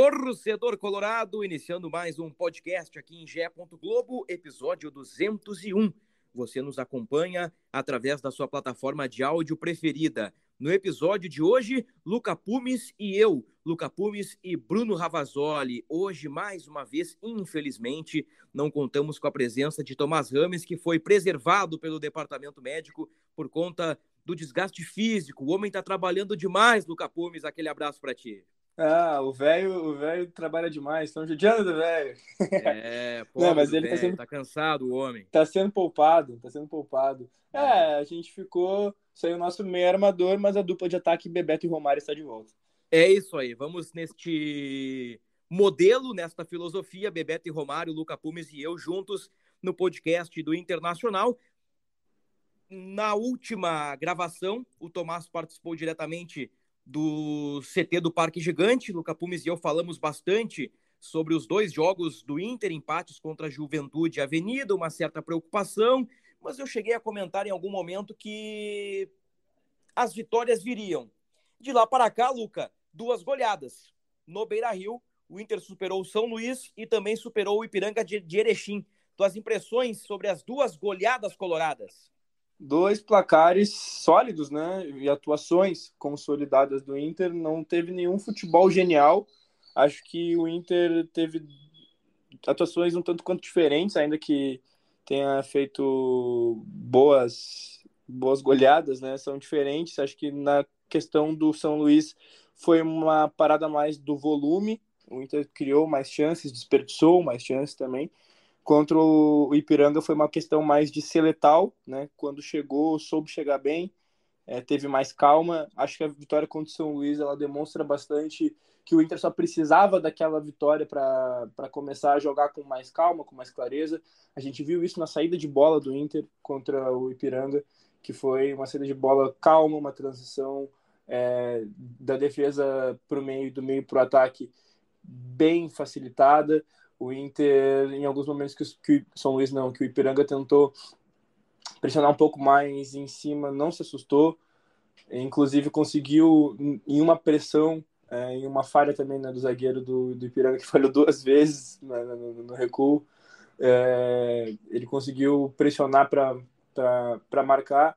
Torcedor 0.00 0.78
Colorado, 0.78 1.44
iniciando 1.44 1.90
mais 1.90 2.20
um 2.20 2.30
podcast 2.30 2.96
aqui 2.96 3.20
em 3.20 3.26
Gé. 3.26 3.50
Globo, 3.80 4.24
episódio 4.28 4.92
201. 4.92 5.92
Você 6.32 6.62
nos 6.62 6.78
acompanha 6.78 7.52
através 7.72 8.20
da 8.20 8.30
sua 8.30 8.46
plataforma 8.46 9.08
de 9.08 9.24
áudio 9.24 9.56
preferida. 9.56 10.32
No 10.56 10.70
episódio 10.70 11.28
de 11.28 11.42
hoje, 11.42 11.84
Luca 12.06 12.36
Pumes 12.36 12.94
e 12.96 13.16
eu, 13.16 13.44
Luca 13.66 13.90
Pumes 13.90 14.38
e 14.40 14.56
Bruno 14.56 14.94
Ravazoli. 14.94 15.84
Hoje, 15.88 16.28
mais 16.28 16.68
uma 16.68 16.84
vez, 16.84 17.18
infelizmente, 17.20 18.24
não 18.54 18.70
contamos 18.70 19.18
com 19.18 19.26
a 19.26 19.32
presença 19.32 19.82
de 19.82 19.96
Tomás 19.96 20.30
Rames, 20.30 20.64
que 20.64 20.76
foi 20.76 21.00
preservado 21.00 21.76
pelo 21.76 21.98
departamento 21.98 22.62
médico 22.62 23.10
por 23.34 23.48
conta 23.48 23.98
do 24.24 24.36
desgaste 24.36 24.84
físico. 24.84 25.44
O 25.44 25.50
homem 25.50 25.70
está 25.70 25.82
trabalhando 25.82 26.36
demais, 26.36 26.86
Luca 26.86 27.08
Pumes. 27.08 27.44
Aquele 27.44 27.68
abraço 27.68 28.00
para 28.00 28.14
ti. 28.14 28.44
Ah, 28.80 29.20
o 29.20 29.32
velho, 29.32 29.74
o 29.74 29.96
velho 29.96 30.30
trabalha 30.30 30.70
demais, 30.70 31.10
estão 31.10 31.26
judiando 31.26 31.64
do 31.64 31.74
velho. 31.76 32.16
É, 32.52 33.24
pobre 33.34 33.48
Não, 33.48 33.54
mas 33.56 33.72
ele 33.72 33.88
tá 33.88 33.96
velho, 33.96 34.00
sendo- 34.00 34.16
tá 34.16 34.26
cansado, 34.26 34.86
o 34.88 34.94
homem. 34.94 35.26
Tá 35.32 35.44
sendo 35.44 35.72
poupado, 35.72 36.38
tá 36.40 36.48
sendo 36.48 36.68
poupado. 36.68 37.28
É, 37.52 37.94
a 37.94 38.04
gente 38.04 38.32
ficou. 38.32 38.94
Saiu 39.12 39.34
o 39.34 39.38
nosso 39.38 39.64
meio 39.64 39.88
armador, 39.88 40.38
mas 40.38 40.56
a 40.56 40.62
dupla 40.62 40.88
de 40.88 40.94
ataque 40.94 41.28
Bebeto 41.28 41.66
e 41.66 41.68
Romário 41.68 41.98
está 41.98 42.14
de 42.14 42.22
volta. 42.22 42.52
É 42.88 43.10
isso 43.10 43.36
aí, 43.36 43.52
vamos 43.52 43.92
neste 43.92 45.20
modelo, 45.50 46.14
nesta 46.14 46.44
filosofia, 46.44 47.10
Bebeto 47.10 47.48
e 47.48 47.50
Romário, 47.50 47.92
Luca 47.92 48.16
Pumes 48.16 48.52
e 48.52 48.62
eu 48.62 48.78
juntos 48.78 49.28
no 49.60 49.74
podcast 49.74 50.40
do 50.42 50.54
Internacional. 50.54 51.36
Na 52.70 53.14
última 53.14 53.96
gravação, 53.96 54.64
o 54.78 54.88
Tomás 54.88 55.28
participou 55.28 55.74
diretamente 55.74 56.50
do 56.88 57.60
CT 57.60 58.00
do 58.00 58.10
Parque 58.10 58.40
Gigante. 58.40 58.92
Luca 58.92 59.14
Pumes 59.14 59.44
e 59.44 59.48
eu 59.48 59.58
falamos 59.58 59.98
bastante 59.98 60.72
sobre 60.98 61.34
os 61.34 61.46
dois 61.46 61.70
jogos 61.70 62.22
do 62.22 62.40
Inter, 62.40 62.72
empates 62.72 63.20
contra 63.20 63.46
a 63.46 63.50
Juventude 63.50 64.18
e 64.18 64.22
Avenida, 64.22 64.74
uma 64.74 64.88
certa 64.88 65.22
preocupação, 65.22 66.08
mas 66.40 66.58
eu 66.58 66.66
cheguei 66.66 66.94
a 66.94 67.00
comentar 67.00 67.46
em 67.46 67.50
algum 67.50 67.70
momento 67.70 68.14
que 68.14 69.08
as 69.94 70.14
vitórias 70.14 70.62
viriam. 70.62 71.10
De 71.60 71.72
lá 71.72 71.86
para 71.86 72.10
cá, 72.10 72.30
Luca, 72.30 72.72
duas 72.92 73.22
goleadas. 73.22 73.92
No 74.26 74.46
Beira-Rio, 74.46 75.00
o 75.28 75.38
Inter 75.38 75.60
superou 75.60 76.00
o 76.00 76.04
São 76.04 76.24
Luís 76.24 76.72
e 76.76 76.86
também 76.86 77.16
superou 77.16 77.58
o 77.58 77.64
Ipiranga 77.64 78.04
de 78.04 78.38
Erechim. 78.38 78.84
Tuas 79.14 79.36
impressões 79.36 80.00
sobre 80.02 80.28
as 80.28 80.42
duas 80.42 80.74
goleadas 80.76 81.36
coloradas? 81.36 82.10
Dois 82.60 83.00
placares 83.00 83.72
sólidos, 83.72 84.50
né? 84.50 84.88
E 84.90 85.08
atuações 85.08 85.92
consolidadas 85.98 86.82
do 86.82 86.96
Inter. 86.98 87.32
Não 87.32 87.62
teve 87.62 87.92
nenhum 87.92 88.18
futebol 88.18 88.70
genial. 88.70 89.26
Acho 89.74 90.02
que 90.04 90.36
o 90.36 90.48
Inter 90.48 91.06
teve 91.12 91.46
atuações 92.46 92.94
um 92.96 93.02
tanto 93.02 93.22
quanto 93.22 93.42
diferentes, 93.42 93.96
ainda 93.96 94.18
que 94.18 94.60
tenha 95.04 95.42
feito 95.42 96.62
boas 96.66 97.78
boas 98.08 98.40
goleadas, 98.40 99.00
né? 99.00 99.16
São 99.18 99.38
diferentes. 99.38 99.98
Acho 99.98 100.16
que 100.16 100.32
na 100.32 100.64
questão 100.88 101.34
do 101.34 101.52
São 101.52 101.78
Luís 101.78 102.16
foi 102.54 102.82
uma 102.82 103.28
parada 103.28 103.68
mais 103.68 103.98
do 103.98 104.16
volume. 104.16 104.80
O 105.10 105.22
Inter 105.22 105.48
criou 105.54 105.86
mais 105.86 106.10
chances, 106.10 106.50
desperdiçou 106.50 107.22
mais 107.22 107.42
chances 107.42 107.74
também. 107.74 108.10
Contra 108.68 108.98
o 108.98 109.54
Ipiranga 109.54 110.02
foi 110.02 110.14
uma 110.14 110.28
questão 110.28 110.60
mais 110.60 110.90
de 110.90 111.00
ser 111.00 111.22
letal, 111.22 111.74
né? 111.86 112.10
Quando 112.18 112.42
chegou, 112.42 112.98
soube 112.98 113.30
chegar 113.30 113.56
bem, 113.56 113.90
é, 114.46 114.60
teve 114.60 114.86
mais 114.86 115.10
calma. 115.10 115.70
Acho 115.74 115.96
que 115.96 116.04
a 116.04 116.08
vitória 116.08 116.46
contra 116.46 116.70
o 116.70 116.76
São 116.76 116.92
Luís 116.92 117.18
ela 117.18 117.34
demonstra 117.34 117.82
bastante 117.82 118.54
que 118.84 118.94
o 118.94 119.00
Inter 119.00 119.18
só 119.18 119.30
precisava 119.30 119.98
daquela 119.98 120.38
vitória 120.38 120.84
para 120.84 121.70
começar 121.70 122.12
a 122.12 122.18
jogar 122.18 122.50
com 122.50 122.62
mais 122.62 122.90
calma, 122.90 123.24
com 123.24 123.34
mais 123.34 123.50
clareza. 123.50 124.02
A 124.36 124.40
gente 124.40 124.62
viu 124.62 124.84
isso 124.84 125.00
na 125.00 125.06
saída 125.06 125.38
de 125.38 125.48
bola 125.48 125.80
do 125.80 125.96
Inter 125.96 126.26
contra 126.42 126.92
o 126.92 127.10
Ipiranga, 127.10 127.64
que 128.02 128.12
foi 128.12 128.52
uma 128.52 128.66
saída 128.66 128.84
de 128.84 128.92
bola 128.92 129.34
calma, 129.40 129.78
uma 129.78 129.92
transição 129.92 130.68
é, 131.08 131.64
da 131.98 132.18
defesa 132.18 133.00
para 133.08 133.18
o 133.18 133.24
meio, 133.24 133.50
do 133.50 133.62
meio 133.62 133.82
para 133.82 134.00
o 134.00 134.02
ataque 134.02 134.52
bem 135.02 135.70
facilitada. 135.70 136.62
O 136.98 137.12
Inter, 137.12 137.92
em 137.92 138.04
alguns 138.04 138.26
momentos 138.26 138.54
que, 138.54 138.64
que 138.82 139.06
o 139.14 139.18
São 139.18 139.32
Luís 139.32 139.52
não, 139.52 139.72
que 139.72 139.82
o 139.82 139.84
Ipiranga 139.84 140.24
tentou 140.24 140.72
pressionar 141.80 142.10
um 142.10 142.16
pouco 142.16 142.40
mais 142.40 142.94
em 142.94 143.06
cima, 143.06 143.50
não 143.50 143.70
se 143.70 143.82
assustou. 143.82 144.38
Inclusive 145.10 145.70
conseguiu 145.70 146.56
em 146.86 147.00
uma 147.00 147.16
pressão, 147.16 147.84
é, 148.10 148.34
em 148.34 148.46
uma 148.46 148.62
falha 148.62 148.92
também 148.92 149.18
né, 149.18 149.32
do 149.32 149.40
zagueiro 149.40 149.80
do, 149.80 150.14
do 150.14 150.26
Ipiranga 150.26 150.58
que 150.58 150.66
falhou 150.66 150.90
duas 150.90 151.22
vezes 151.22 151.80
né, 151.80 152.02
no, 152.02 152.42
no 152.42 152.54
recuo. 152.54 153.06
É, 153.60 154.54
ele 154.70 154.86
conseguiu 154.86 155.54
pressionar 155.56 156.08
para 156.08 157.42
marcar. 157.44 157.96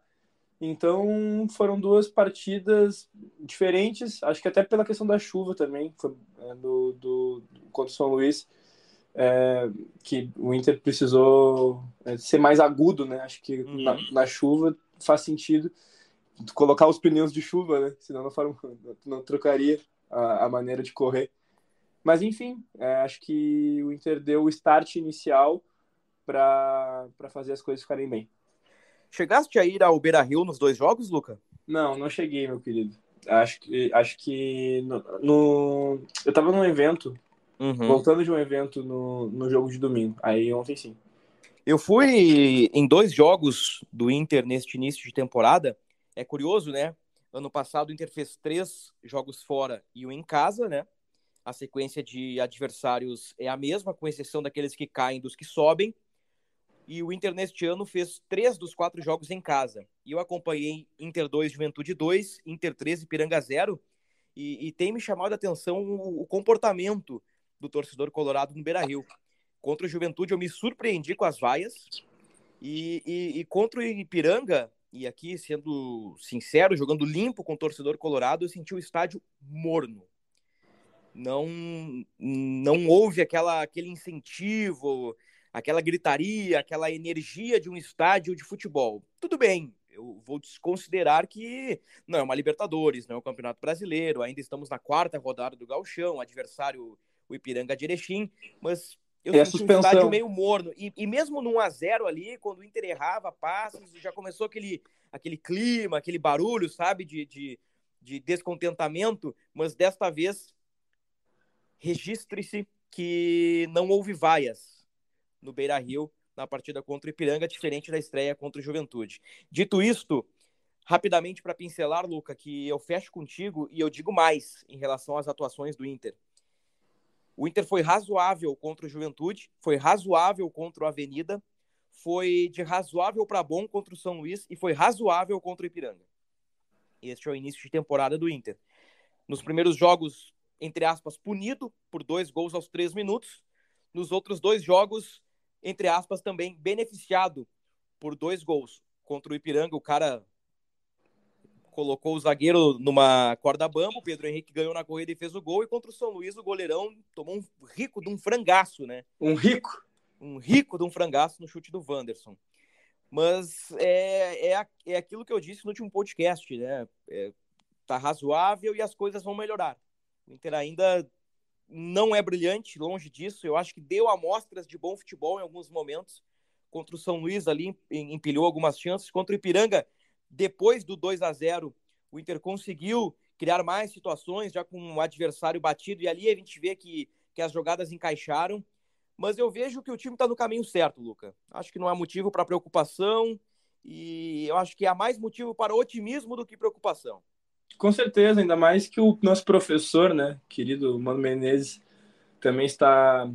Então 0.60 1.48
foram 1.50 1.80
duas 1.80 2.08
partidas 2.08 3.10
diferentes, 3.40 4.22
acho 4.22 4.40
que 4.40 4.48
até 4.48 4.62
pela 4.62 4.86
questão 4.86 5.08
da 5.08 5.18
chuva 5.18 5.56
também, 5.56 5.92
foi, 5.98 6.14
é, 6.38 6.54
do, 6.54 6.92
do, 6.94 7.44
contra 7.72 7.92
o 7.92 7.96
São 7.96 8.08
Luís, 8.08 8.48
é, 9.16 9.70
que 10.04 10.30
o 10.38 10.54
Inter 10.54 10.80
precisou 10.82 11.84
é, 12.06 12.18
ser 12.18 12.38
mais 12.38 12.60
agudo, 12.60 13.06
né? 13.06 13.20
Acho 13.22 13.42
que 13.42 13.62
Uhum. 13.62 13.84
na, 13.84 13.98
na 14.12 14.26
chuva 14.26 14.76
faz 15.00 15.22
sentido 15.22 15.72
colocar 16.56 16.88
os 16.88 16.98
pneus 16.98 17.32
de 17.32 17.42
chuva, 17.42 17.80
né? 17.80 17.96
Senão 18.00 18.24
não, 18.24 18.32
faram, 18.32 18.58
não 19.06 19.22
trocaria 19.22 19.80
a, 20.10 20.46
a 20.46 20.50
maneira 20.50 20.82
de 20.82 20.92
correr. 20.94 21.30
Mas 22.04 22.22
enfim, 22.22 22.64
é, 22.80 22.96
acho 22.98 23.20
que 23.22 23.84
o 23.84 23.92
Inter 23.92 24.20
deu 24.20 24.44
o 24.44 24.50
start 24.50 24.96
inicial 24.96 25.64
para 26.26 27.08
fazer 27.30 27.52
as 27.54 27.62
coisas 27.62 27.82
ficarem 27.84 28.10
bem. 28.10 28.30
Chegaste 29.12 29.60
a 29.60 29.66
ir 29.66 29.84
ao 29.84 30.00
Beira-Rio 30.00 30.46
nos 30.46 30.58
dois 30.58 30.78
jogos, 30.78 31.10
Luca? 31.10 31.38
Não, 31.68 31.98
não 31.98 32.10
cheguei, 32.10 32.48
meu 32.48 32.60
querido. 32.60 32.96
Acho 33.28 33.60
que, 33.60 33.94
acho 33.94 34.18
que 34.18 34.82
no, 34.84 35.04
no- 35.20 36.08
eu 36.26 36.34
tava 36.34 36.52
num 36.52 36.64
evento, 36.66 37.14
Uhum. 37.62 37.76
voltando 37.76 38.24
de 38.24 38.32
um 38.32 38.40
evento 38.40 38.84
no, 38.84 39.30
no 39.30 39.48
jogo 39.48 39.70
de 39.70 39.78
domingo. 39.78 40.18
Aí 40.24 40.52
ontem 40.52 40.76
sim. 40.76 40.98
Eu 41.64 41.78
fui 41.78 42.68
em 42.74 42.88
dois 42.88 43.14
jogos 43.14 43.86
do 43.94 44.10
Inter 44.10 44.44
neste 44.44 44.78
início 44.78 45.04
de 45.04 45.14
temporada. 45.14 45.78
É 46.16 46.26
curioso, 46.26 46.72
né? 46.72 46.96
Ano 47.32 47.52
passado 47.52 47.90
o 47.90 47.94
Inter 47.94 48.12
fez 48.12 48.36
três 48.36 48.92
jogos 49.04 49.44
fora 49.44 49.84
e 49.94 50.08
um 50.08 50.12
em 50.12 50.24
casa, 50.24 50.68
né? 50.68 50.88
A 51.46 51.54
sequência 51.54 52.02
de 52.02 52.40
adversários 52.40 53.36
é 53.38 53.48
a 53.48 53.56
mesma, 53.56 53.94
com 53.94 54.08
exceção 54.08 54.42
daqueles 54.42 54.76
que 54.76 54.88
caem 54.88 55.22
dos 55.22 55.36
que 55.36 55.46
sobem. 55.46 55.94
E 56.88 57.04
o 57.04 57.14
Inter 57.14 57.32
neste 57.32 57.68
ano 57.68 57.86
fez 57.86 58.24
três 58.28 58.58
dos 58.58 58.74
quatro 58.74 59.04
jogos 59.04 59.30
em 59.30 59.40
casa. 59.40 59.88
E 60.04 60.14
eu 60.14 60.20
acompanhei 60.20 60.88
Inter 60.98 61.30
2, 61.30 61.52
Juventude 61.52 61.94
2, 61.94 62.40
Inter 62.44 62.74
3 62.74 63.04
e 63.04 63.06
Piranga 63.06 63.40
0. 63.40 63.80
E, 64.36 64.68
e 64.68 64.72
tem 64.72 64.92
me 64.92 65.00
chamado 65.00 65.34
a 65.34 65.36
atenção 65.36 65.78
o, 65.78 66.22
o 66.22 66.26
comportamento 66.26 67.22
do 67.62 67.70
torcedor 67.70 68.12
colorado 68.12 68.54
no 68.56 68.64
Beira-Rio. 68.64 69.06
Contra 69.62 69.86
o 69.86 69.90
Juventude 69.90 70.34
eu 70.34 70.38
me 70.38 70.50
surpreendi 70.50 71.16
com 71.16 71.24
as 71.24 71.40
vaias. 71.40 71.74
E, 72.62 73.02
e, 73.06 73.40
e 73.40 73.46
contra 73.46 73.80
o 73.80 73.84
Ipiranga, 73.84 74.72
e 74.92 75.08
aqui 75.08 75.38
sendo 75.38 76.16
sincero, 76.20 76.76
jogando 76.76 77.06
limpo 77.06 77.44
com 77.44 77.54
o 77.54 77.58
torcedor 77.58 77.98
colorado, 77.98 78.44
eu 78.44 78.50
senti 78.50 78.74
o 78.74 78.80
estádio 78.80 79.22
morno. 79.42 80.06
Não, 81.14 81.48
não 82.20 82.88
houve 82.88 83.22
aquela, 83.22 83.62
aquele 83.62 83.90
incentivo, 83.90 85.16
aquela 85.52 85.82
gritaria, 85.82 86.60
aquela 86.60 86.92
energia 86.92 87.60
de 87.60 87.70
um 87.70 87.76
estádio 87.76 88.36
de 88.36 88.44
futebol. 88.44 89.04
Tudo 89.20 89.38
bem, 89.38 89.74
eu 89.90 90.22
vou 90.26 90.40
desconsiderar 90.40 91.28
que 91.28 91.82
não 92.08 92.20
é 92.20 92.24
uma 92.24 92.36
Libertadores, 92.36 93.08
não 93.08 93.16
é 93.16 93.20
um 93.20 93.24
Campeonato 93.24 93.60
Brasileiro, 93.60 94.22
ainda 94.22 94.40
estamos 94.40 94.70
na 94.70 94.80
quarta 94.80 95.18
rodada 95.18 95.56
do 95.56 95.68
Gauchão, 95.68 96.22
adversário 96.22 96.98
o 97.32 97.36
Ipiranga 97.36 97.76
de 97.76 97.86
Erechim, 97.86 98.32
mas 98.60 98.98
eu 99.24 99.36
É 99.36 99.46
senti 99.46 99.64
um 99.64 99.80
estádio 99.80 100.10
meio 100.10 100.28
morno. 100.28 100.74
E, 100.76 100.92
e 100.98 101.06
mesmo 101.06 101.42
no 101.42 101.52
1x0 101.54 102.08
ali, 102.08 102.38
quando 102.40 102.60
o 102.60 102.64
Inter 102.64 102.86
errava 102.86 103.32
passes, 103.32 103.92
já 103.94 104.12
começou 104.12 104.46
aquele, 104.46 104.82
aquele 105.12 105.38
clima, 105.38 105.98
aquele 105.98 106.18
barulho, 106.18 106.68
sabe, 106.68 107.06
de, 107.06 107.26
de, 107.26 107.60
de 108.02 108.20
descontentamento, 108.20 109.36
mas 109.54 109.76
desta 109.76 110.10
vez 110.10 110.54
registre-se 111.78 112.68
que 112.90 113.68
não 113.72 113.90
houve 113.90 114.14
vaias 114.14 114.86
no 115.42 115.54
Beira 115.54 115.78
Rio 115.78 116.12
na 116.36 116.48
partida 116.48 116.82
contra 116.82 117.10
o 117.10 117.12
Ipiranga, 117.12 117.48
diferente 117.48 117.92
da 117.92 117.98
estreia 117.98 118.36
contra 118.36 118.60
o 118.60 118.64
Juventude. 118.64 119.22
Dito 119.52 119.82
isto, 119.82 120.26
rapidamente 120.86 121.42
para 121.42 121.54
pincelar, 121.54 122.06
Luca, 122.06 122.34
que 122.34 122.68
eu 122.68 122.80
fecho 122.80 123.12
contigo 123.12 123.68
e 123.72 123.80
eu 123.80 123.90
digo 123.90 124.12
mais 124.12 124.64
em 124.68 124.78
relação 124.78 125.18
às 125.18 125.28
atuações 125.28 125.76
do 125.76 125.86
Inter. 125.86 126.16
O 127.42 127.48
Inter 127.48 127.66
foi 127.66 127.82
razoável 127.82 128.56
contra 128.56 128.86
o 128.86 128.90
Juventude, 128.90 129.50
foi 129.60 129.76
razoável 129.76 130.48
contra 130.48 130.84
o 130.84 130.88
Avenida, 130.88 131.42
foi 131.90 132.48
de 132.54 132.62
razoável 132.62 133.26
para 133.26 133.42
bom 133.42 133.68
contra 133.68 133.96
o 133.96 133.98
São 133.98 134.20
Luís 134.20 134.46
e 134.48 134.56
foi 134.56 134.74
razoável 134.74 135.42
contra 135.42 135.64
o 135.64 135.66
Ipiranga. 135.66 136.06
Este 137.02 137.28
é 137.28 137.32
o 137.32 137.36
início 137.36 137.60
de 137.60 137.72
temporada 137.72 138.16
do 138.16 138.30
Inter. 138.30 138.60
Nos 139.28 139.42
primeiros 139.42 139.76
jogos, 139.76 140.36
entre 140.60 140.86
aspas, 140.86 141.18
punido 141.18 141.74
por 141.90 142.04
dois 142.04 142.30
gols 142.30 142.54
aos 142.54 142.68
três 142.68 142.94
minutos. 142.94 143.44
Nos 143.92 144.12
outros 144.12 144.40
dois 144.40 144.64
jogos, 144.64 145.20
entre 145.64 145.88
aspas, 145.88 146.22
também 146.22 146.56
beneficiado 146.60 147.48
por 148.00 148.16
dois 148.16 148.44
gols. 148.44 148.84
Contra 149.04 149.34
o 149.34 149.36
Ipiranga, 149.36 149.76
o 149.76 149.82
cara 149.82 150.24
colocou 151.72 152.16
o 152.16 152.20
zagueiro 152.20 152.78
numa 152.78 153.36
corda 153.38 153.68
bamba, 153.68 153.98
o 153.98 154.04
Pedro 154.04 154.28
Henrique 154.28 154.54
ganhou 154.54 154.74
na 154.74 154.84
corrida 154.84 155.12
e 155.12 155.16
fez 155.16 155.34
o 155.34 155.42
gol, 155.42 155.64
e 155.64 155.68
contra 155.68 155.90
o 155.90 155.94
São 155.94 156.10
Luís, 156.10 156.38
o 156.38 156.44
goleirão 156.44 156.96
tomou 157.16 157.38
um 157.38 157.66
rico 157.66 158.02
de 158.02 158.10
um 158.10 158.18
frangaço, 158.18 158.86
né? 158.86 159.04
Um 159.20 159.34
rico? 159.34 159.82
Um 160.20 160.38
rico 160.38 160.78
de 160.78 160.84
um 160.84 160.92
frangaço 160.92 161.42
no 161.42 161.48
chute 161.48 161.72
do 161.72 161.84
Wanderson. 161.88 162.38
Mas 163.10 163.72
é, 163.78 164.54
é, 164.54 164.68
é 164.86 164.96
aquilo 164.96 165.26
que 165.26 165.34
eu 165.34 165.40
disse 165.40 165.66
no 165.66 165.72
último 165.72 165.90
podcast, 165.90 166.56
né? 166.56 166.88
É, 167.10 167.34
tá 167.86 167.98
razoável 167.98 168.76
e 168.76 168.82
as 168.82 168.94
coisas 168.94 169.24
vão 169.24 169.36
melhorar. 169.36 169.78
O 170.28 170.34
Inter 170.34 170.54
ainda 170.54 171.10
não 171.68 172.16
é 172.16 172.22
brilhante, 172.22 172.80
longe 172.80 173.10
disso. 173.10 173.46
Eu 173.46 173.58
acho 173.58 173.74
que 173.74 173.82
deu 173.82 174.10
amostras 174.10 174.68
de 174.68 174.78
bom 174.78 174.96
futebol 174.96 175.40
em 175.40 175.42
alguns 175.42 175.70
momentos. 175.70 176.24
Contra 176.70 176.96
o 176.96 177.00
São 177.00 177.18
Luís 177.18 177.48
ali 177.50 177.78
empilhou 177.90 178.46
algumas 178.46 178.80
chances. 178.80 179.12
Contra 179.12 179.34
o 179.34 179.36
Ipiranga, 179.36 179.86
depois 180.32 180.84
do 180.84 180.96
2 180.96 181.22
a 181.22 181.32
0 181.34 181.76
o 182.12 182.20
Inter 182.20 182.40
conseguiu 182.40 183.16
criar 183.38 183.64
mais 183.64 183.92
situações, 183.92 184.52
já 184.52 184.64
com 184.64 184.80
o 184.80 184.94
um 184.96 185.02
adversário 185.02 185.60
batido, 185.60 186.04
e 186.04 186.08
ali 186.08 186.30
a 186.30 186.36
gente 186.36 186.60
vê 186.60 186.76
que, 186.76 187.10
que 187.34 187.42
as 187.42 187.52
jogadas 187.52 187.92
encaixaram. 187.92 188.64
Mas 189.18 189.38
eu 189.38 189.50
vejo 189.50 189.82
que 189.82 189.92
o 189.92 189.98
time 189.98 190.16
está 190.16 190.28
no 190.28 190.36
caminho 190.36 190.64
certo, 190.64 191.02
Luca. 191.02 191.34
Acho 191.50 191.72
que 191.72 191.80
não 191.80 191.88
há 191.88 191.96
motivo 191.96 192.30
para 192.32 192.46
preocupação, 192.46 193.40
e 193.84 194.46
eu 194.48 194.58
acho 194.58 194.76
que 194.76 194.86
há 194.86 194.94
mais 194.94 195.18
motivo 195.18 195.56
para 195.56 195.76
otimismo 195.76 196.36
do 196.36 196.46
que 196.46 196.58
preocupação. 196.58 197.22
Com 197.78 197.92
certeza, 197.92 198.42
ainda 198.42 198.56
mais 198.56 198.88
que 198.88 199.00
o 199.00 199.18
nosso 199.24 199.44
professor, 199.44 200.14
né, 200.14 200.40
querido 200.48 201.00
Mano 201.00 201.20
Menezes, 201.20 201.82
também 202.40 202.66
está 202.66 203.28